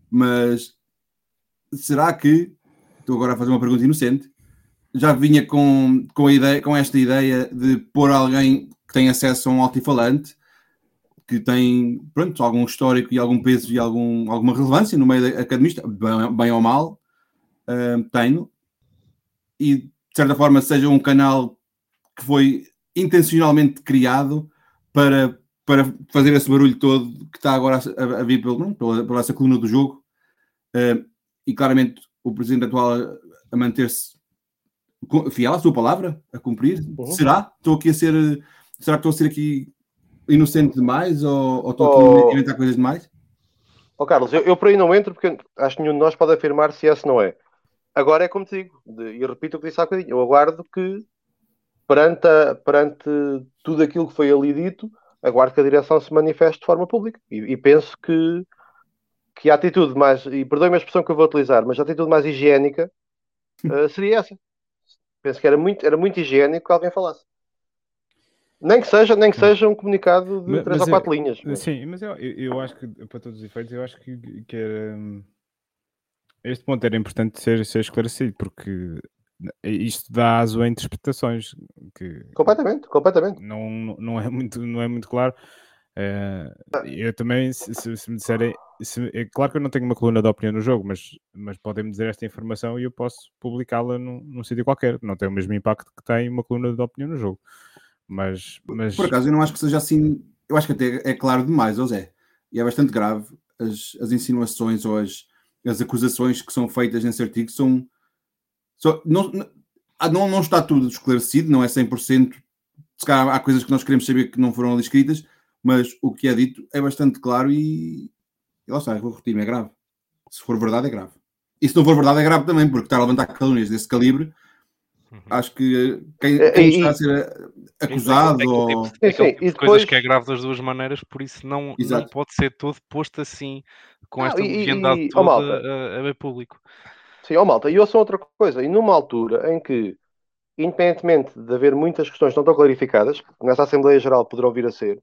[0.10, 0.74] Mas
[1.74, 2.54] será que,
[3.00, 4.31] estou agora a fazer uma pergunta inocente,
[4.94, 9.52] já vinha com, com, ideia, com esta ideia de pôr alguém que tem acesso a
[9.52, 10.36] um altifalante,
[11.28, 15.82] que tem pronto, algum histórico e algum peso e algum, alguma relevância no meio academista,
[15.88, 17.00] bem, bem ou mal,
[17.68, 18.52] uh, tenho,
[19.60, 21.58] e de certa forma seja um canal
[22.18, 24.50] que foi intencionalmente criado
[24.92, 29.20] para, para fazer esse barulho todo que está agora a, a vir pelo, pela, pela
[29.22, 30.04] essa coluna do jogo.
[30.76, 31.10] Uh,
[31.46, 33.18] e claramente o presidente atual a,
[33.52, 34.21] a manter-se
[35.32, 36.80] fiel à sua palavra, a cumprir.
[36.98, 37.08] Uhum.
[37.08, 37.52] Será?
[37.58, 38.14] Estou aqui a ser.
[38.80, 39.72] Será que estou a ser aqui
[40.28, 42.30] inocente demais ou, ou estou aqui oh.
[42.30, 43.10] a inventar coisas demais?
[43.98, 46.34] Oh, Carlos, eu, eu por aí não entro porque acho que nenhum de nós pode
[46.34, 47.36] afirmar se esse não é.
[47.94, 51.06] Agora é como te digo, e repito o que disse há bocadinho, eu aguardo que
[51.88, 53.04] perante, a, perante
[53.64, 54.90] tudo aquilo que foi ali dito,
[55.22, 57.20] aguardo que a direção se manifeste de forma pública.
[57.30, 58.44] E, e penso que,
[59.36, 62.10] que a atitude mais, e perdoe-me a expressão que eu vou utilizar, mas a atitude
[62.10, 62.90] mais higiênica
[63.66, 64.36] uh, seria essa.
[65.22, 67.24] Penso que era muito, era muito higiênico que alguém falasse.
[68.60, 71.42] Nem que seja, nem que seja um comunicado de mas, três mas ou quatro linhas.
[71.44, 71.60] Mas...
[71.60, 74.98] Sim, mas eu, eu acho que, para todos os efeitos, eu acho que, que era,
[76.44, 79.00] este ponto era importante ser, ser esclarecido, porque
[79.64, 81.56] isto dá aso a interpretações
[81.96, 83.42] que completamente, completamente.
[83.42, 85.34] Não, não, é, muito, não é muito claro.
[86.02, 89.96] Uh, eu também, se, se, me disserem, se, é claro que eu não tenho uma
[89.96, 94.00] coluna de opinião no jogo, mas, mas podem-me dizer esta informação e eu posso publicá-la
[94.00, 94.98] num, num sítio qualquer.
[95.02, 97.40] Não tem o mesmo impacto que tem uma coluna de opinião no jogo.
[98.08, 98.96] Mas, mas...
[98.96, 100.24] Por acaso, eu não acho que seja assim.
[100.50, 102.12] Eu acho que até é claro demais, ou Zé.
[102.52, 103.26] E é bastante grave
[103.60, 105.26] as, as insinuações ou as,
[105.66, 107.88] as acusações que são feitas nesse artigo são
[108.82, 109.32] só, não,
[110.00, 112.34] ah, não, não está tudo esclarecido, não é 100%.
[112.98, 115.24] Se calhar há coisas que nós queremos saber que não foram ali escritas,
[115.64, 118.12] mas o que é dito é bastante claro e,
[118.68, 119.70] e lá está, vou repetir, é grave.
[120.30, 121.12] Se for verdade, é grave.
[121.62, 124.34] E se não for verdade, é grave também, porque estar a levantar calúnias desse calibre,
[125.12, 125.22] uhum.
[125.30, 128.42] acho que quem, quem está a ser acusado.
[128.42, 128.84] É, ou...
[128.84, 132.06] tipo, é tipo de coisas que é grave das duas maneiras, por isso não, não
[132.08, 133.64] pode ser todo posto assim,
[134.10, 136.60] com esta legendade toda a, a, a público.
[137.24, 139.96] Sim, ó malta, e ouçam outra coisa, e numa altura em que,
[140.58, 144.72] independentemente de haver muitas questões que não estão clarificadas, nessa Assembleia Geral poderão vir a
[144.72, 145.00] ser,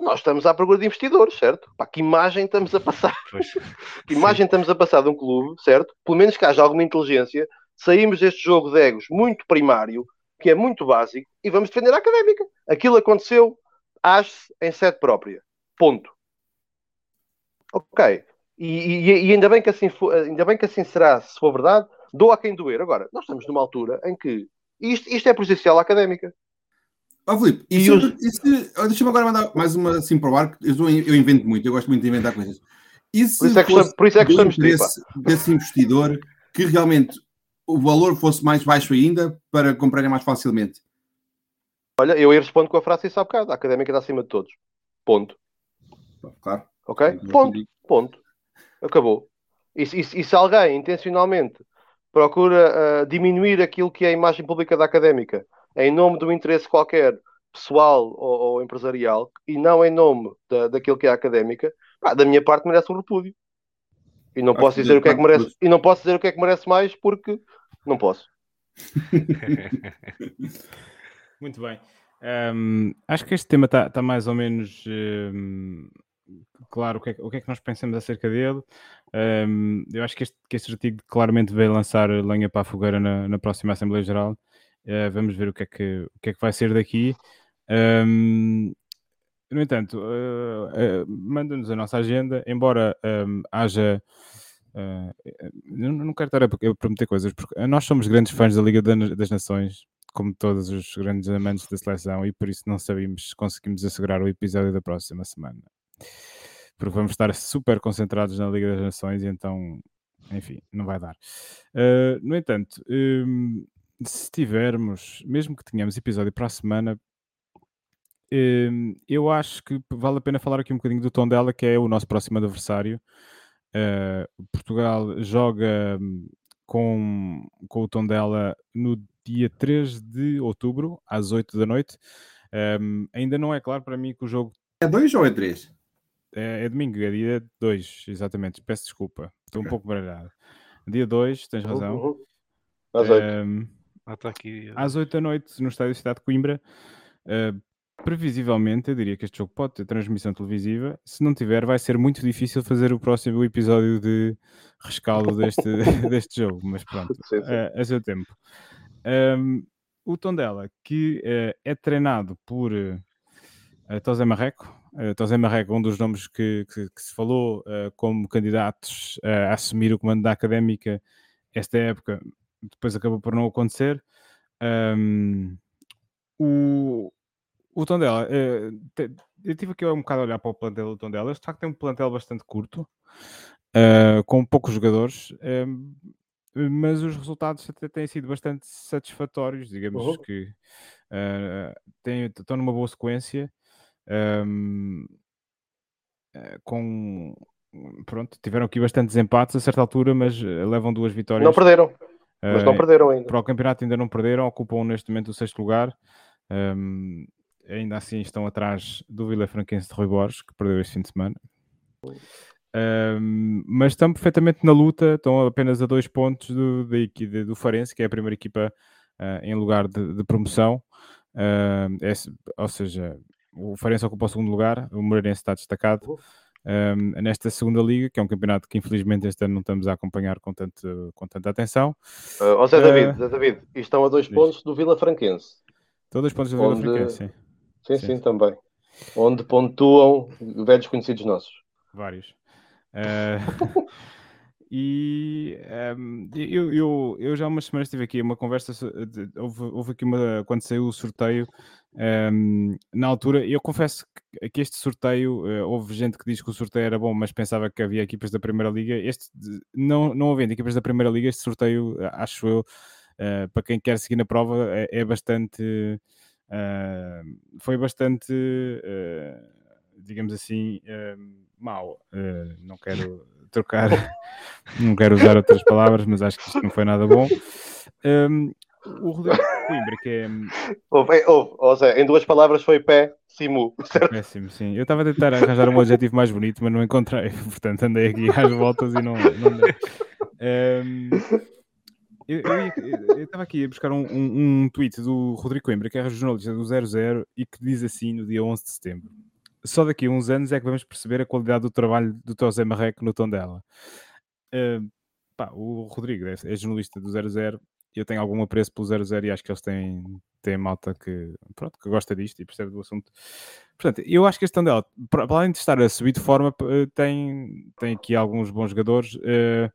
[0.00, 1.70] nós estamos à procura de investidores, certo?
[1.76, 3.16] Pá, que imagem estamos a passar?
[4.06, 5.94] que imagem estamos a passar de um clube, certo?
[6.04, 7.46] Pelo menos que haja alguma inteligência,
[7.76, 10.06] saímos deste jogo de egos muito primário,
[10.40, 12.44] que é muito básico, e vamos defender a académica.
[12.68, 13.56] Aquilo aconteceu,
[14.02, 15.42] age-se em sede própria.
[15.76, 16.10] Ponto.
[17.72, 18.24] Ok.
[18.58, 21.52] E, e, e, ainda, bem que assim for, ainda bem que assim será, se for
[21.52, 22.80] verdade, dou a quem doer.
[22.80, 24.46] Agora, nós estamos numa altura em que
[24.80, 26.34] isto, isto é prejudicial à académica.
[27.30, 28.12] Ó oh, Filipe, e os...
[28.88, 31.86] deixa-me agora mandar mais uma assim para o ar, eu, eu invento muito, eu gosto
[31.86, 32.60] muito de inventar coisas.
[33.14, 36.18] E se por isso é que, por isso é que estamos desse, desse investidor
[36.52, 37.20] que realmente
[37.68, 40.80] o valor fosse mais baixo ainda para comprarem mais facilmente?
[42.00, 44.28] Olha, eu ia respondo com a frase isso há bocado, a académica está acima de
[44.28, 44.52] todos.
[45.04, 45.36] Ponto.
[46.40, 46.64] Claro.
[46.88, 47.12] Ok?
[47.30, 47.64] Ponto.
[47.86, 48.18] Ponto
[48.82, 49.28] acabou.
[49.76, 51.64] E, e, e se alguém intencionalmente
[52.12, 55.46] procura uh, diminuir aquilo que é a imagem pública da académica
[55.76, 57.18] em nome um interesse qualquer
[57.52, 62.24] pessoal ou, ou empresarial e não em nome da, daquilo que é académica, pá, da
[62.24, 63.34] minha parte merece um repúdio.
[64.34, 66.28] E não posso dizer o que é que merece, e não posso dizer o que
[66.28, 67.40] é que merece mais porque
[67.84, 68.28] não posso.
[71.40, 71.80] Muito bem.
[72.22, 75.88] Um, acho que este tema está tá mais ou menos um,
[76.70, 78.60] claro o que, é, o que, é, que nós pensamos acerca dele.
[79.12, 83.00] Um, eu acho que este, que este artigo claramente veio lançar lenha para a fogueira
[83.00, 84.38] na, na próxima Assembleia Geral.
[84.84, 87.14] Uh, vamos ver o que, é que, o que é que vai ser daqui.
[87.68, 88.72] Um,
[89.50, 94.02] no entanto, uh, uh, manda-nos a nossa agenda, embora um, haja.
[94.72, 95.12] Uh,
[95.66, 99.84] não quero estar a prometer coisas, porque nós somos grandes fãs da Liga das Nações,
[100.14, 104.22] como todos os grandes amantes da seleção, e por isso não sabemos se conseguimos assegurar
[104.22, 105.60] o episódio da próxima semana
[106.80, 109.78] porque vamos estar super concentrados na Liga das Nações e então,
[110.32, 111.14] enfim, não vai dar.
[112.22, 113.66] No entanto, um,
[114.04, 116.98] se tivermos, mesmo que tenhamos episódio para a semana,
[118.32, 121.66] um, eu acho que vale a pena falar aqui um bocadinho do tom dela, que
[121.66, 123.00] é o nosso próximo adversário.
[123.74, 126.28] Uh, Portugal joga hum,
[126.66, 131.98] com, com o tom dela no dia 3 de outubro, às 8 da noite.
[132.80, 134.52] Um, ainda não é claro para mim que o jogo.
[134.82, 135.72] É 2 ou é 3?
[136.34, 138.62] É, é domingo, é dia 2, exatamente.
[138.62, 140.30] Peço desculpa, estou um pouco baralhado.
[140.86, 141.96] Dia 2, tens razão.
[141.96, 142.24] Uhum.
[142.94, 143.24] Às 8.
[143.24, 143.68] Um,
[144.12, 144.72] ah, tá aqui.
[144.74, 146.60] Às 8 da noite, no estádio Cidade de Coimbra.
[147.24, 147.60] Uh,
[148.02, 150.98] previsivelmente, eu diria que este jogo pode ter transmissão televisiva.
[151.04, 154.36] Se não tiver, vai ser muito difícil fazer o próximo episódio de
[154.82, 155.62] rescaldo deste,
[156.10, 156.60] deste jogo.
[156.64, 157.14] Mas pronto.
[157.46, 158.34] É, é seu tempo.
[159.38, 159.64] Um,
[160.04, 164.76] o Tondela, que uh, é treinado por uh, Tosé Marreco.
[164.92, 169.54] Uh, Tosé Marreco, um dos nomes que, que, que se falou uh, como candidatos a
[169.54, 171.00] assumir o comando da académica
[171.54, 172.20] esta época,
[172.62, 174.02] depois acabou por não acontecer.
[174.62, 175.56] Um,
[176.38, 177.12] o,
[177.74, 178.80] o Tondela, uh,
[179.44, 181.32] eu tive aqui um bocado a olhar para o plantel do Tondela.
[181.32, 182.86] Este de facto tem um plantel bastante curto,
[183.76, 189.68] uh, com poucos jogadores, uh, mas os resultados até têm sido bastante satisfatórios.
[189.68, 190.16] Digamos uhum.
[190.18, 190.52] que
[192.02, 193.50] têm, estão numa boa sequência.
[194.44, 195.06] Um,
[196.64, 197.36] com
[198.04, 201.44] pronto, tiveram aqui bastantes empates a certa altura, mas levam duas vitórias.
[201.44, 201.92] Não perderam,
[202.42, 203.26] mas não perderam ainda.
[203.26, 205.96] Para o campeonato ainda não perderam, ocupam neste momento o sexto lugar.
[206.50, 207.26] Um,
[207.68, 211.08] ainda assim estão atrás do Vila Franquense de Rui Borges, que perdeu este fim de
[211.08, 211.34] semana.
[212.74, 217.94] Um, mas estão perfeitamente na luta, estão apenas a dois pontos do, do, do Farense,
[217.94, 218.72] que é a primeira equipa
[219.20, 220.82] uh, em lugar de, de promoção.
[221.34, 222.12] Uh, é,
[222.56, 223.16] ou seja,
[223.52, 226.18] o Farense ocupa o segundo lugar, o Moreirense está destacado.
[226.64, 229.94] Um, nesta segunda liga, que é um campeonato que infelizmente este ano não estamos a
[229.94, 231.96] acompanhar com, tanto, com tanta atenção.
[232.40, 235.56] Uh, oh Zé David, Zé David, estão a dois pontos do Vila Franquense.
[236.04, 237.30] Estão a dois pontos do Vila Franquense, sim.
[237.82, 238.54] Sim, sim, sim, também.
[239.16, 240.28] Onde pontuam
[240.66, 241.52] velhos conhecidos nossos.
[241.94, 242.34] Vários.
[242.92, 243.88] Uh,
[244.70, 245.58] e
[245.96, 248.72] um, eu, eu, eu já há umas semanas tive aqui uma conversa,
[249.36, 251.46] houve, houve aqui uma, quando saiu o sorteio,
[251.92, 256.50] um, na altura, eu confesso que, que este sorteio, uh, houve gente que diz que
[256.50, 258.94] o sorteio era bom, mas pensava que havia equipas da Primeira Liga.
[258.96, 259.30] Este,
[259.74, 263.98] não, não havendo equipas da Primeira Liga, este sorteio, acho eu, uh, para quem quer
[263.98, 266.00] seguir na prova, é, é bastante
[266.50, 268.34] Uh, foi bastante,
[269.96, 270.80] digamos assim,
[271.56, 271.96] mau.
[272.58, 273.90] não quero trocar,
[274.80, 277.28] não quero usar outras palavras, mas acho que isto não foi nada bom.
[278.04, 278.52] Um,
[279.02, 280.28] o Rodrigo Coimbra, que é.
[280.90, 283.74] Ouve, ouve, ou seja, em duas palavras foi pé, simu.
[284.10, 284.76] Péssimo, sim.
[284.76, 287.30] Eu estava a tentar arranjar um adjetivo mais bonito, mas não encontrei.
[287.48, 289.14] Portanto, andei aqui às voltas e não.
[289.14, 289.60] não
[290.40, 291.10] um,
[293.16, 296.54] eu estava aqui a buscar um, um, um, tweet do Rodrigo Coimbra, que é jornalista
[296.54, 299.10] do 00, e que diz assim no dia 11 de setembro:
[299.64, 302.64] Só daqui a uns anos é que vamos perceber a qualidade do trabalho do Tosé
[302.64, 303.62] Marreco no tom dela.
[304.54, 304.88] Uh,
[305.36, 307.60] pá, o Rodrigo é, é, jornalista do 00,
[307.94, 310.02] eu tenho algum apreço pelo 00 e acho que eles têm,
[310.40, 313.10] têm malta que, pronto, que gosta disto e percebe do assunto.
[313.76, 316.54] Portanto, eu acho que este Tondela, para além de estar a subir de forma,
[316.94, 319.14] tem, tem aqui alguns bons jogadores.
[319.16, 319.70] Uh,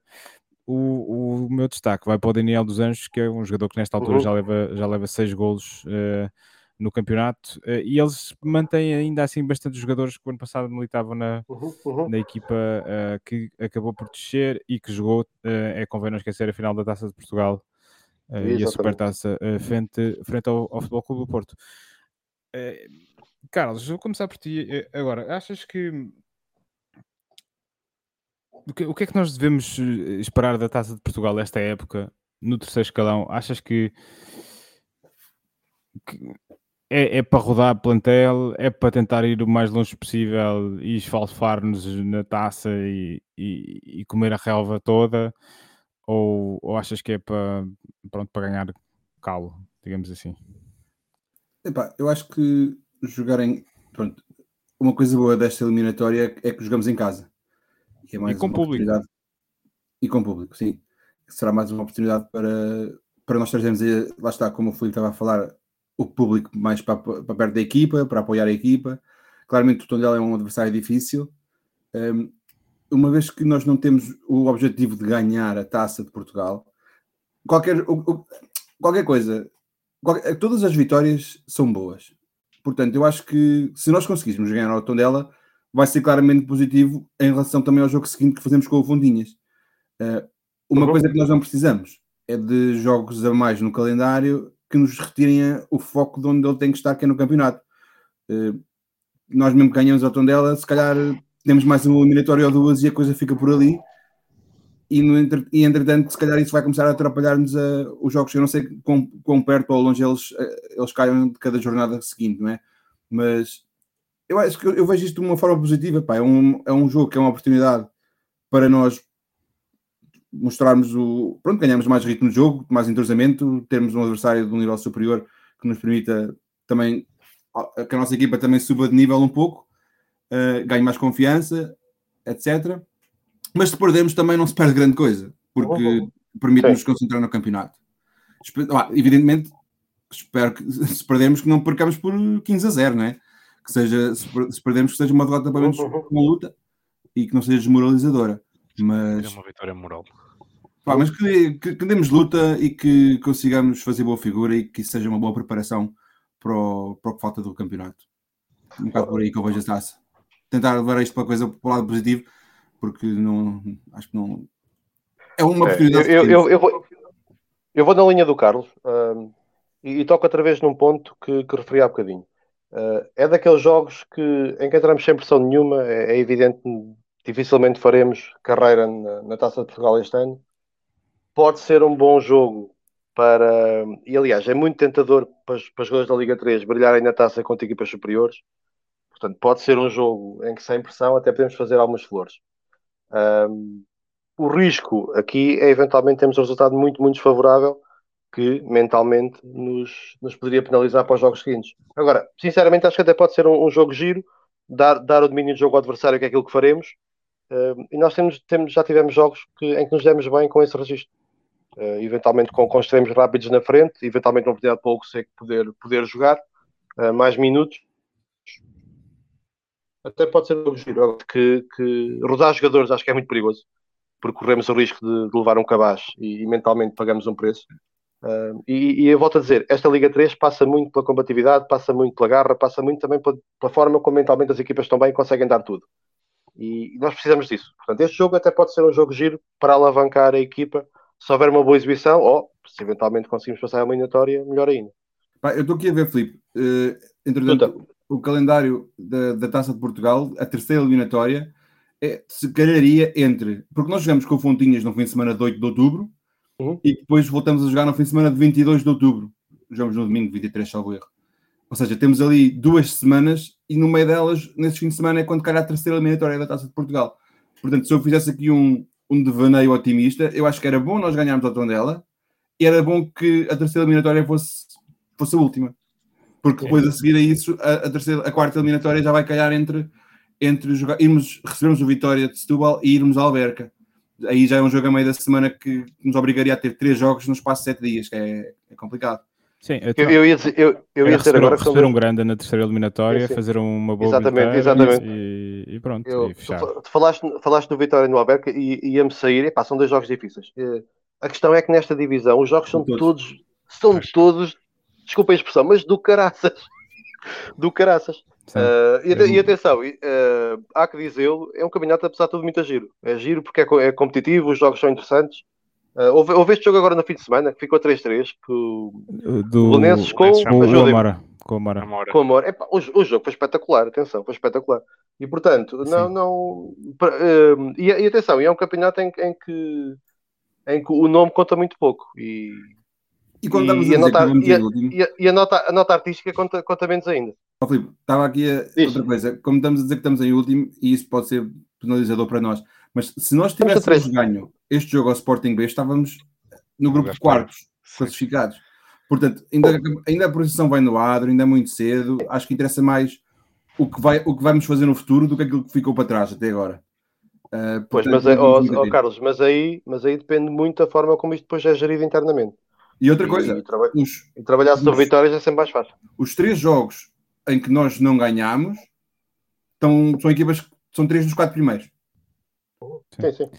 [0.65, 3.77] o, o meu destaque vai para o Daniel dos Anjos, que é um jogador que
[3.77, 4.23] nesta altura uhum.
[4.23, 6.31] já, leva, já leva seis golos uh,
[6.79, 11.13] no campeonato uh, e eles mantêm ainda assim bastantes jogadores que o ano passado militavam
[11.13, 12.09] na, uhum, uhum.
[12.09, 12.55] na equipa
[13.25, 17.07] que acabou por descer e que jogou, é convém não esquecer, a final da Taça
[17.07, 17.63] de Portugal
[18.29, 21.55] e a Supertaça frente, frente ao, ao Futebol Clube do Porto.
[23.51, 25.35] Carlos, vou começar por ti agora.
[25.35, 26.11] Achas que
[28.67, 32.11] o que, é que nós devemos eh, esperar da Taça de Portugal esta época,
[32.41, 33.27] no terceiro escalão?
[33.29, 33.93] Achas que,
[36.07, 36.33] que
[36.89, 41.85] é, é, para rodar plantel, é para tentar ir o mais longe possível e esfalfar-nos
[42.03, 45.31] na taça e, e, e, comer a relva toda?
[46.07, 47.65] Ou, ou achas que é para,
[48.11, 48.73] pronto, para ganhar
[49.21, 50.35] calo, digamos assim?
[51.63, 53.65] Epá, eu acho que jogarem.
[53.91, 54.23] Pronto,
[54.79, 57.31] uma coisa boa desta eliminatória é que jogamos em casa.
[58.13, 58.91] É e com público.
[60.01, 60.79] E com público, sim.
[61.27, 62.49] Será mais uma oportunidade para,
[63.25, 63.79] para nós trazermos,
[64.19, 65.51] lá está, como o Filipe estava a falar,
[65.97, 69.01] o público mais para, para perto da equipa, para apoiar a equipa.
[69.47, 71.31] Claramente o Tondela é um adversário difícil.
[71.93, 72.31] Um,
[72.91, 76.65] uma vez que nós não temos o objetivo de ganhar a taça de Portugal,
[77.47, 77.85] qualquer,
[78.81, 79.49] qualquer coisa,
[80.03, 82.13] qualquer, todas as vitórias são boas.
[82.63, 85.29] Portanto, eu acho que se nós conseguíssemos ganhar ao Tondela,
[85.71, 89.29] vai ser claramente positivo em relação também ao jogo seguinte que fazemos com o Fundinhas.
[90.01, 90.27] Uh,
[90.69, 90.91] uma uhum.
[90.91, 95.61] coisa que nós não precisamos é de jogos a mais no calendário que nos retirem
[95.69, 97.61] o foco de onde ele tem que estar, que é no campeonato.
[98.29, 98.59] Uh,
[99.29, 100.95] nós mesmo ganhamos ao Tondela, se calhar
[101.45, 103.77] temos mais uma eliminatória ou duas e a coisa fica por ali.
[104.89, 105.17] E, no,
[105.51, 108.33] e entretanto, se calhar isso vai começar a atrapalhar-nos uh, os jogos.
[108.33, 110.33] Eu não sei quão, quão perto ou longe eles,
[110.71, 112.59] eles caiam de cada jornada seguinte, não é?
[113.09, 113.63] Mas
[114.27, 116.01] eu acho que eu vejo isto de uma forma positiva.
[116.01, 116.17] Pá.
[116.17, 117.87] É, um, é um jogo que é uma oportunidade
[118.49, 119.01] para nós
[120.31, 121.39] mostrarmos o.
[121.41, 125.25] Pronto, ganhamos mais ritmo de jogo, mais entrosamento, termos um adversário de um nível superior
[125.61, 126.35] que nos permita
[126.67, 127.07] também
[127.87, 129.65] que a nossa equipa também suba de nível um pouco,
[130.31, 131.75] uh, ganhe mais confiança,
[132.25, 132.79] etc.
[133.53, 136.11] Mas se perdemos também não se perde grande coisa, porque uhum.
[136.39, 137.77] permite-nos concentrar no campeonato.
[138.91, 139.49] evidentemente,
[140.11, 143.19] espero que se perdermos que não percamos por 15 a 0, não é?
[143.65, 146.55] Que seja, se perdermos que seja uma derrota para menos uma luta
[147.15, 148.41] e que não seja desmoralizadora.
[148.79, 149.25] Mas...
[149.25, 150.03] É uma vitória moral.
[150.83, 154.81] Pá, mas que, que, que demos luta e que consigamos fazer boa figura e que
[154.81, 155.91] isso seja uma boa preparação
[156.39, 158.05] para o, para o que falta do campeonato.
[158.79, 159.95] Um bocado por aí que eu vejo a taça.
[160.55, 162.23] Tentar levar isto para a coisa para o lado positivo,
[162.79, 164.47] porque não acho que não.
[165.37, 166.09] É uma é, oportunidade.
[166.09, 166.85] Eu, eu, eu, vou,
[167.73, 169.29] eu vou na linha do Carlos uh,
[169.83, 172.25] e, e, toco outra vez num ponto que, que referi há bocadinho.
[172.71, 174.21] Uh, é daqueles jogos que,
[174.61, 176.95] em que entramos sem pressão nenhuma, é, é evidente que
[177.25, 180.41] dificilmente faremos carreira na, na Taça de Portugal este ano.
[181.33, 182.73] Pode ser um bom jogo
[183.13, 183.85] para.
[184.05, 187.43] E aliás, é muito tentador para, para os jogadores da Liga 3 brilharem na taça
[187.43, 188.37] contra equipas superiores.
[189.25, 192.35] Portanto, pode ser um jogo em que sem pressão até podemos fazer algumas flores.
[193.11, 193.83] Um,
[194.37, 197.81] o risco aqui é eventualmente termos um resultado muito, muito desfavorável
[198.31, 201.73] que mentalmente nos, nos poderia penalizar para os jogos seguintes.
[201.95, 204.23] Agora, sinceramente, acho que até pode ser um, um jogo giro,
[204.69, 206.95] dar, dar o domínio do jogo ao adversário, que é aquilo que faremos.
[207.91, 210.75] E nós temos, temos, já tivemos jogos que, em que nos demos bem com esse
[210.77, 211.11] registro.
[211.77, 215.73] Uh, eventualmente com, com extremos rápidos na frente, eventualmente uma oportunidade para o Seco poder,
[215.73, 216.39] poder jogar
[216.97, 217.81] uh, mais minutos.
[220.05, 223.63] Até pode ser um giro, que, que rodar jogadores acho que é muito perigoso,
[224.21, 227.65] porque corremos o risco de, de levar um cabaz e, e, mentalmente pagamos um preço.
[228.23, 231.91] Uh, e, e, eu volto a dizer, esta Liga 3 passa muito pela combatividade, passa
[231.91, 235.09] muito pela garra, passa muito também pela, pela forma como mentalmente as equipas estão bem
[235.09, 235.83] e conseguem dar tudo.
[236.55, 237.73] E, e nós precisamos disso.
[237.77, 240.87] Portanto, este jogo até pode ser um jogo giro para alavancar a equipa
[241.19, 244.91] se houver uma boa exibição, ou se eventualmente conseguimos passar a eliminatória, melhor ainda.
[245.41, 246.95] Pá, eu estou aqui a ver, Filipe, uh,
[247.25, 251.53] entretanto, o calendário da, da Taça de Portugal, a terceira eliminatória,
[252.01, 253.63] é, se calharia entre.
[253.73, 256.09] Porque nós jogamos com o Fontinhas no fim de semana de 8 de outubro
[256.59, 256.79] uhum.
[256.83, 259.31] e depois voltamos a jogar no fim de semana de 22 de outubro.
[259.71, 261.07] Jogamos no domingo, 23, salvo erro.
[261.69, 265.23] Ou seja, temos ali duas semanas e no meio delas, nesse fim de semana, é
[265.23, 267.17] quando calha a terceira eliminatória da Taça de Portugal.
[267.61, 270.25] Portanto, se eu fizesse aqui um, um devaneio otimista.
[270.33, 272.03] Eu acho que era bom nós ganharmos a Tondela
[272.59, 274.65] e era bom que a terceira eliminatória fosse,
[275.17, 275.75] fosse a última.
[276.45, 279.51] Porque depois a seguir a isso, a, a, terceira, a quarta eliminatória já vai calhar
[279.51, 279.89] entre,
[280.39, 283.71] entre jogar, irmos, recebermos o Vitória de Setúbal e irmos à Alberca.
[284.27, 286.99] Aí já é um jogo a meio da semana que nos obrigaria a ter três
[286.99, 289.21] jogos no espaço de sete dias, que é, é complicado.
[289.59, 292.35] Sim, eu, eu, eu, ia dizer, eu, eu ia dizer agora fazer um grande na
[292.35, 293.33] terceira eliminatória, sim, sim.
[293.33, 295.03] fazer uma boa exatamente, exatamente.
[295.03, 296.59] E, e, pronto, eu, e fechar.
[296.59, 300.51] Tu falaste, falaste do Vitória no Alberca e ia-me sair, epá, são dois jogos difíceis.
[300.55, 300.83] Eh,
[301.21, 304.55] a questão é que nesta divisão os jogos são todos, todos são todos,
[305.05, 306.65] desculpa a expressão, mas do caraças.
[307.57, 308.17] do caraças.
[308.49, 312.43] Uh, e, é e, atenção, uh, há que dizê-lo, é um campeonato apesar de tudo
[312.43, 312.89] muito giro.
[313.03, 315.39] É giro porque é, é competitivo, os jogos são interessantes.
[315.95, 318.91] Uh, houve, houve, este jogo agora no fim de semana que ficou 3-3 que o
[319.49, 321.21] do Belenenses com, com, o Amora.
[321.45, 322.11] Com o Amora.
[322.11, 322.49] Com o, Amora.
[322.49, 324.81] Epá, o, o, jogo foi espetacular, atenção, foi espetacular.
[325.19, 326.09] E portanto, não.
[326.09, 326.33] não
[326.65, 329.95] uh, e, e, atenção, e é um campeonato em, em, que,
[330.67, 332.05] em que o nome conta muito pouco.
[332.17, 332.51] E,
[333.41, 336.87] e, quando e, a, nota, e, a, e a, nota, a nota artística conta, conta
[336.87, 337.33] menos ainda.
[337.61, 339.37] Oh, Filipe, estava aqui a, outra coisa.
[339.37, 342.61] Como estamos a dizer que estamos em último, e isso pode ser penalizador para nós,
[342.93, 346.17] mas se nós tivéssemos ganho este jogo ao Sporting B, estávamos
[346.79, 347.67] no grupo de quartos
[347.97, 348.57] classificados.
[349.07, 352.17] Portanto, ainda, ainda a posição vai no adro, ainda é muito cedo.
[352.29, 353.19] Acho que interessa mais
[353.77, 356.05] o que, vai, o que vamos fazer no futuro do que aquilo que ficou para
[356.05, 356.81] trás até agora.
[357.45, 361.15] Uh, portanto, pois, mas, oh, oh, Carlos, mas aí, mas aí depende muito da forma
[361.15, 362.55] como isto depois é gerido internamente.
[362.99, 365.93] E outra coisa, e, e, traba os, e trabalhar sobre vitórias é sempre mais fácil.
[366.17, 367.11] Os três jogos
[367.47, 368.77] em que nós não ganhamos
[369.73, 371.89] estão, são equipas que são três dos quatro primeiros.
[373.19, 373.51] Sim, sim.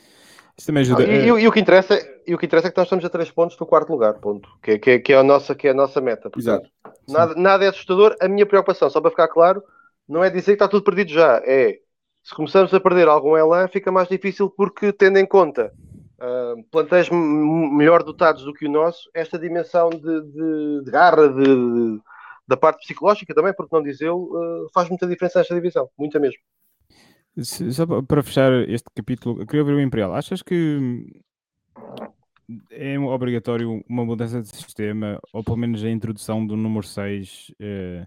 [0.57, 1.05] Isso também ajuda.
[1.05, 3.05] Ah, e, e, e, o que interessa, e o que interessa é que nós estamos
[3.05, 4.49] a 3 pontos do quarto lugar, ponto.
[4.63, 6.31] Que, que, que, é, a nossa, que é a nossa meta.
[6.37, 6.69] Exato.
[7.07, 8.17] Nada, nada é assustador.
[8.21, 9.63] A minha preocupação, só para ficar claro,
[10.09, 11.43] não é dizer que está tudo perdido já.
[11.45, 11.79] É
[12.27, 15.73] se começamos a perder algum elan, fica mais difícil porque, tendo em conta
[16.19, 21.45] uh, plantéis melhor dotados do que o nosso, esta dimensão de, de, de garra, de,
[21.45, 22.01] de,
[22.47, 25.89] da parte psicológica também, porque não dizê-lo, uh, faz muita diferença nesta divisão.
[25.99, 26.41] Muita mesmo.
[27.39, 30.15] Só para fechar este capítulo, eu queria ouvir o Imperial.
[30.15, 31.05] Achas que
[32.71, 38.07] é obrigatório uma mudança de sistema, ou pelo menos a introdução do número 6 eh,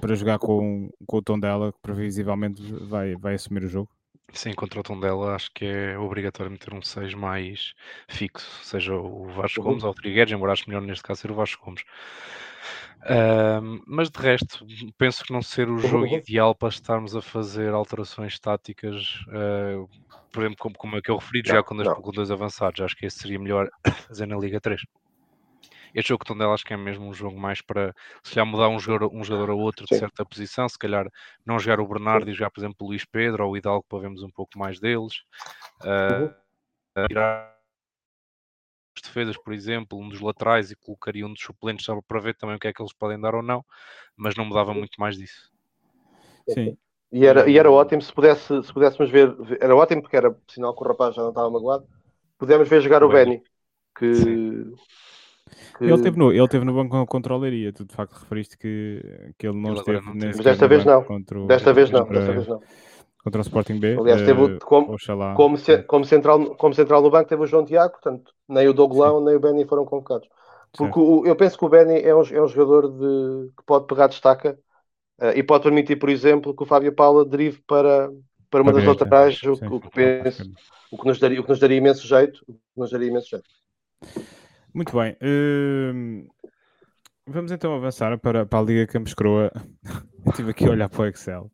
[0.00, 3.90] para jogar com, com o Tondela, que previsivelmente vai, vai assumir o jogo?
[4.32, 7.72] Sim, contra o Tondela acho que é obrigatório meter um 6 mais
[8.08, 11.34] fixo, seja o Vasco Gomes ou o Trigueres, embora acho melhor neste caso ser o
[11.34, 11.82] Vasco Gomes.
[13.86, 14.66] Mas de resto,
[14.96, 19.88] penso que não ser o jogo ideal para estarmos a fazer alterações táticas, uh,
[20.30, 22.80] por exemplo, como, como é que eu referi, já quando as dois avançados.
[22.80, 23.68] Acho que esse seria melhor
[24.08, 24.80] fazer na Liga 3.
[25.94, 28.68] Este jogo que Tondela acho que é mesmo um jogo mais para se já mudar
[28.68, 30.00] um jogador, um jogador a outro de Sim.
[30.00, 31.10] certa posição, se calhar
[31.44, 34.00] não jogar o Bernardo e jogar, por exemplo, o Luís Pedro ou o Hidalgo para
[34.00, 35.22] vermos um pouco mais deles.
[35.84, 36.26] Uhum.
[36.26, 37.58] Uh, tirar
[38.96, 42.34] as defesas, por exemplo, um dos laterais e colocaria um dos suplentes só para ver
[42.34, 43.64] também o que é que eles podem dar ou não,
[44.16, 45.50] mas não mudava muito mais disso.
[46.48, 46.76] Sim.
[47.10, 50.74] E era, e era ótimo se, pudesse, se pudéssemos ver, era ótimo porque era sinal
[50.74, 51.86] que o rapaz já não estava magoado,
[52.38, 53.36] pudemos ver jogar o O Benny.
[53.38, 53.42] Benny,
[53.98, 54.74] que, Sim.
[55.78, 58.58] Que- Ele teve no, ele teve no banco contra o Leiria, tu de facto referiste
[58.58, 59.00] que,
[59.38, 61.04] que ele não Ele esteve não Mas desta vez banco não.
[61.04, 62.62] Contra o, desta vez não, contra, desta vez não.
[63.22, 63.96] contra o Sporting B.
[63.98, 65.34] Aliás, teve o- eh, como- oxalá.
[65.34, 68.72] Como, ce- como, central, como central no banco teve o João Tiago, portanto, nem o
[68.72, 70.28] Douglão nem o Benny foram convocados.
[70.76, 73.86] Porque o- eu penso que o Benny é um, é um jogador de, que pode
[73.86, 74.58] pegar destaca
[75.20, 78.10] eh, e pode permitir, por exemplo, que o Fábio Paula derive para,
[78.50, 79.66] para uma das laterais, o, Sim.
[79.66, 80.50] o que penso,
[80.92, 83.28] o que nos daria, o que nos daria imenso jeito, o que nos daria imenso
[83.30, 83.48] jeito.
[84.78, 85.16] Muito bem.
[85.20, 86.28] hum,
[87.26, 89.50] vamos então avançar para, para a Liga Campos Croa.
[90.28, 91.50] Estive aqui a olhar para o Excel.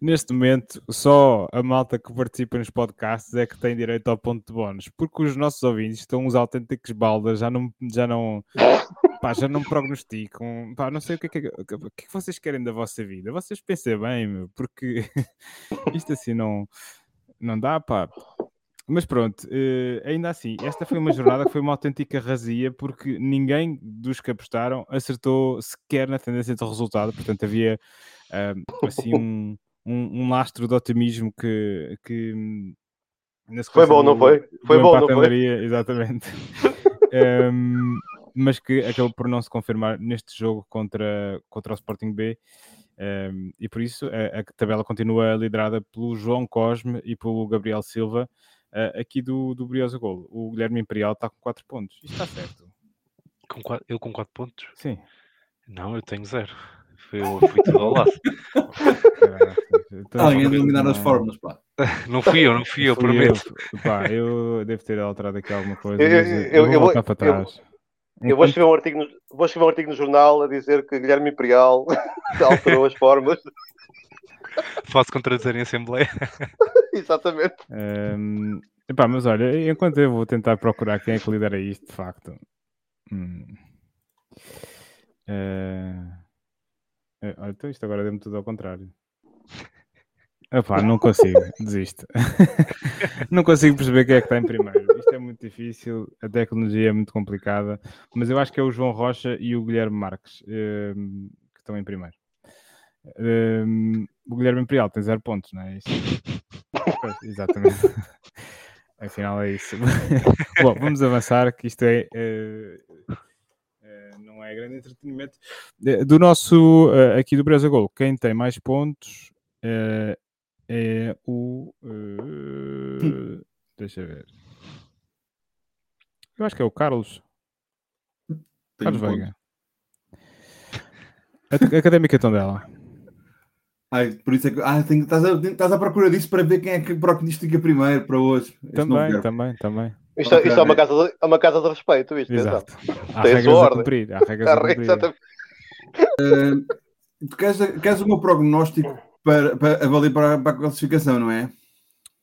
[0.00, 4.44] Neste momento, só a malta que participa nos podcasts é que tem direito ao ponto
[4.44, 8.44] de bónus, porque os nossos ouvintes estão uns autênticos baldas, já não, já não,
[9.20, 12.12] pá, já não prognosticam, pá, não sei o que é que, o que é que
[12.12, 13.30] vocês querem da vossa vida.
[13.30, 15.08] Vocês pensem bem, meu, porque
[15.94, 16.66] isto assim não,
[17.42, 18.08] não dá, pá.
[18.86, 23.18] Mas pronto, eh, ainda assim, esta foi uma jornada que foi uma autêntica razia, porque
[23.18, 27.78] ninguém dos que apostaram acertou sequer na tendência do resultado, portanto havia
[28.82, 29.56] assim um,
[29.86, 32.74] um, um lastro de otimismo que, que hum,
[33.72, 34.48] Foi bom, não foi?
[34.66, 35.64] Foi bom, não foi?
[35.64, 36.28] exatamente.
[37.12, 37.98] Um,
[38.34, 42.38] mas que acabou por não se confirmar neste jogo contra, contra o Sporting B.
[42.98, 47.82] Um, e por isso a, a tabela continua liderada pelo João Cosme e pelo Gabriel
[47.82, 48.28] Silva,
[48.72, 50.26] uh, aqui do, do Briosa Gol.
[50.30, 51.96] O Guilherme Imperial está com 4 pontos.
[52.02, 52.64] Isto está certo.
[53.48, 54.66] Com quatro- eu com 4 pontos?
[54.74, 54.98] Sim.
[55.68, 56.52] Não, eu tenho zero.
[57.10, 58.10] Foi, eu fui tudo ao lado.
[59.92, 61.58] Então, Alguém a não- eliminar as fórmulas, pá.
[62.08, 63.54] Não fui eu, não fui eu, prometo.
[63.82, 66.02] pá, eu devo ter alterado aqui alguma coisa.
[66.02, 66.24] Eu- eu-
[66.66, 67.60] eu, eu- vou eu para eu- trás.
[68.22, 71.00] Eu vou escrever, um artigo no, vou escrever um artigo no jornal a dizer que
[71.00, 71.84] Guilherme Imperial
[72.40, 73.38] alterou as formas.
[74.92, 76.08] Posso contradizer em Assembleia?
[76.92, 77.56] Exatamente.
[77.70, 81.92] Ehm, epá, mas olha, enquanto eu vou tentar procurar quem é que lidera isto, de
[81.92, 82.34] facto.
[83.10, 83.46] Hum.
[85.26, 85.94] Eh,
[87.22, 88.92] eh, olha, então isto agora deu-me tudo ao contrário.
[90.52, 92.06] Epá, não consigo, desisto.
[93.30, 94.98] não consigo perceber quem é que está em primeiro.
[94.98, 97.80] Isto é muito difícil, a tecnologia é muito complicada,
[98.14, 101.78] mas eu acho que é o João Rocha e o Guilherme Marques ehm, que estão
[101.78, 102.21] em primeiro.
[103.18, 105.88] Ehm, o Guilherme Imperial tem zero pontos, não é isso?
[107.00, 107.74] Pois, exatamente.
[108.98, 109.76] Afinal é isso.
[110.62, 112.06] Bom, vamos avançar, que isto é.
[112.14, 112.78] eh,
[114.20, 115.36] não é grande entretenimento.
[115.84, 116.90] Eh, Do nosso.
[116.94, 119.32] eh, aqui do Brasa Gol, quem tem mais pontos
[120.68, 121.74] é o.
[123.76, 124.26] deixa eu ver.
[126.38, 127.20] Eu acho que é o Carlos.
[128.28, 128.44] Tenho
[128.78, 129.06] Carlos um.
[129.08, 129.36] Veiga.
[131.50, 132.66] A- Académica Tondela.
[133.92, 134.60] Ai, por isso é que.
[134.62, 138.06] Ah, tenho- estás, a, estás à procura disso para ver quem é que prognostica primeiro
[138.06, 138.54] para hoje.
[138.74, 139.94] Também, também, também.
[140.16, 142.32] Isto, é- isto é, uma casa de, é uma casa de respeito, isto.
[142.32, 142.52] atenção.
[142.52, 142.72] Exato.
[143.14, 143.78] Há Tem a regras sua a ordem.
[143.78, 144.12] cumprir.
[144.14, 144.80] Há regras a cumprir.
[144.80, 145.18] exatamente.
[147.28, 151.50] Tu queres, queres o meu prognóstico para, para avaliar para, para a classificação, não é?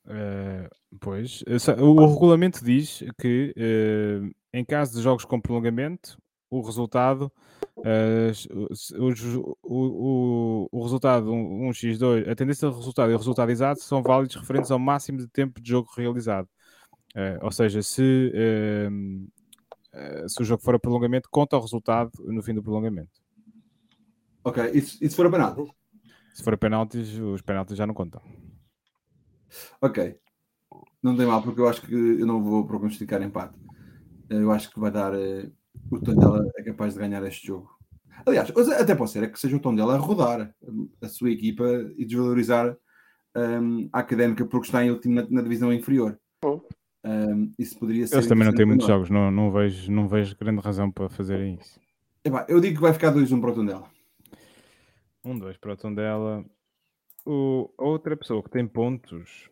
[0.10, 1.44] Eh, pois,
[1.80, 4.22] o, o regulamento diz que eh,
[4.54, 6.18] em caso de jogos com prolongamento,
[6.50, 7.32] o resultado,
[7.86, 13.82] eh, os- o, o, o resultado 1x2, a tendência do resultado e o resultado exato
[13.84, 16.48] são válidos referentes ao máximo de tempo de jogo realizado.
[17.16, 18.90] Eh, ou seja, se, eh,
[20.28, 23.12] se o jogo for a prolongamento, conta o resultado no fim do prolongamento.
[24.44, 25.72] Ok, e se, e se for a penalti?
[26.34, 28.22] Se for a penaltis, os penaltis já não contam.
[29.82, 30.18] Ok.
[31.02, 33.58] Não tem mal, porque eu acho que eu não vou prognosticar empate.
[34.30, 35.14] Eu acho que vai dar.
[35.14, 35.50] eh,
[35.92, 37.70] o Tondela é capaz de ganhar este jogo.
[38.26, 41.66] Aliás, até pode ser é que seja o Tondela a rodar hum, a sua equipa
[41.98, 42.78] e desvalorizar
[43.36, 46.20] hum, a académica porque está em último na, na divisão inferior.
[46.46, 46.62] Hum.
[47.06, 48.16] Hum, isso poderia ser.
[48.16, 51.56] Eles também não têm muitos jogos, não, não, vejo, não vejo grande razão para fazerem
[51.56, 51.80] isso.
[52.24, 53.90] Epá, eu digo que vai ficar 2-1 para o Tondela.
[55.24, 56.46] Um, dois para o Tondela.
[57.26, 59.50] O, a outra pessoa que tem pontos,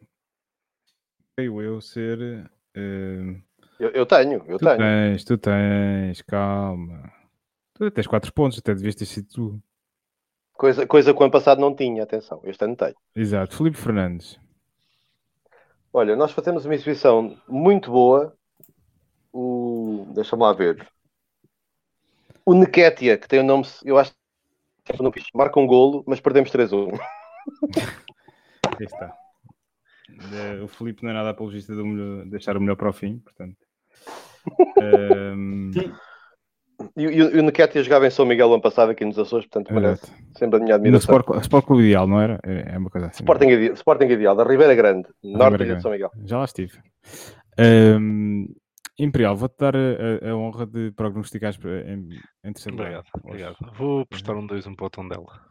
[1.35, 2.49] creio eu ser.
[2.75, 3.41] eh,
[3.80, 4.78] Eu, eu tenho, eu tu tenho.
[4.78, 7.11] tens, tu tens, calma.
[7.75, 9.63] Tu tens 4 pontos, até devias ter sido tu.
[10.53, 12.41] Coisa, coisa que o ano passado não tinha, atenção.
[12.43, 12.95] Este ano tenho.
[13.15, 14.39] Exato, Felipe Fernandes.
[15.93, 18.36] Olha, nós fazemos uma exibição muito boa.
[19.32, 20.07] O...
[20.15, 20.88] Deixa-me lá ver.
[22.45, 24.11] o Nequetia, que tem o nome, eu acho
[24.86, 26.99] que não fiz, marca um golo, mas perdemos 3-1.
[28.71, 29.15] Aqui está.
[30.63, 33.66] O Filipe não é nada apologista de deixar o melhor para o fim, portanto.
[36.95, 39.47] E, e, o- e o Nequetia jogava em São Miguel ano passado aqui nos Açores,
[39.47, 40.23] portanto merece exato.
[40.37, 41.15] sempre a minha no admiração.
[41.19, 42.39] Sport, Sport Clube Ideal, não era?
[42.43, 43.23] É é uma coisa assim.
[43.23, 46.11] Sporting, Ide- Sporting Ideal, da Ribeira Grande, norte Ribeira de São Miguel.
[46.23, 46.77] Já lá estive.
[47.57, 48.45] Ehm,
[48.99, 52.09] Imperial, vou-te dar a, a- a honra de prognosticares em,
[52.43, 53.03] em terceiro lugar.
[53.03, 53.43] Obrigado, hoje.
[53.53, 53.77] obrigado.
[53.77, 55.41] Vou prestar um 2-1 para o Tondela.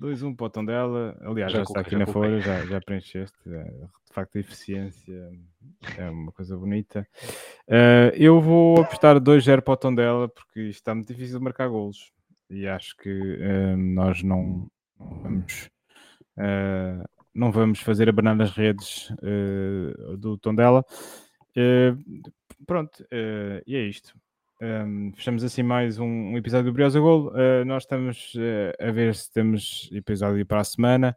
[0.00, 1.16] 2-1 para o Tondela.
[1.20, 3.36] Aliás, Já já, está aqui na folha, já, já preencheste.
[3.46, 5.30] É, De facto, a eficiência
[5.98, 7.06] é uma coisa bonita.
[7.68, 11.68] Eh, eu vou apostar 2-0 para o Tondela, porque isto está muito difícil de marcar
[11.68, 12.12] golos.
[12.48, 15.70] E acho que eh, nós não, vamos.
[16.38, 19.12] eh, não vamos fazer a banana nas redes
[20.18, 20.84] do Tondela.
[22.66, 23.06] Pronto,
[23.66, 24.14] e é isto.
[24.62, 27.28] Um, fechamos assim mais um, episódio do Briosa Gol.
[27.28, 31.16] Uh, nós estamos uh, a ver se temos episódio para a semana.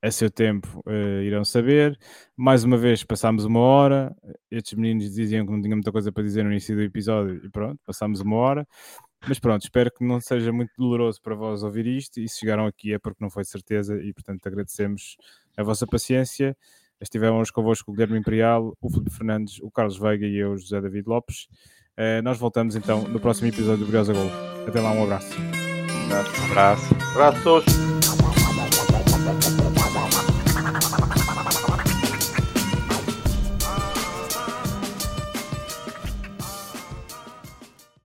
[0.00, 1.98] A seu tempo uh, irão saber.
[2.34, 4.16] Mais uma vez passámos uma hora.
[4.50, 7.50] Estes meninos diziam que não tinham muita coisa para dizer no início do episódio e
[7.50, 8.66] pronto, passámos uma hora.
[9.28, 12.20] Mas pronto, espero que não seja muito doloroso para vós ouvir isto.
[12.20, 15.18] E se chegaram aqui é porque não foi certeza e portanto agradecemos
[15.58, 16.56] a vossa paciência.
[16.98, 21.06] Estivemos convosco o Guilherme Imperial, o Filipe Fernandes, o Carlos Veiga e eu, José David
[21.06, 21.48] Lopes.
[22.02, 24.28] Uh, nós voltamos então no próximo episódio do Briosa Gol.
[24.66, 25.28] Até lá, um abraço.
[25.38, 26.96] Um abraço.
[27.14, 27.64] Abraços.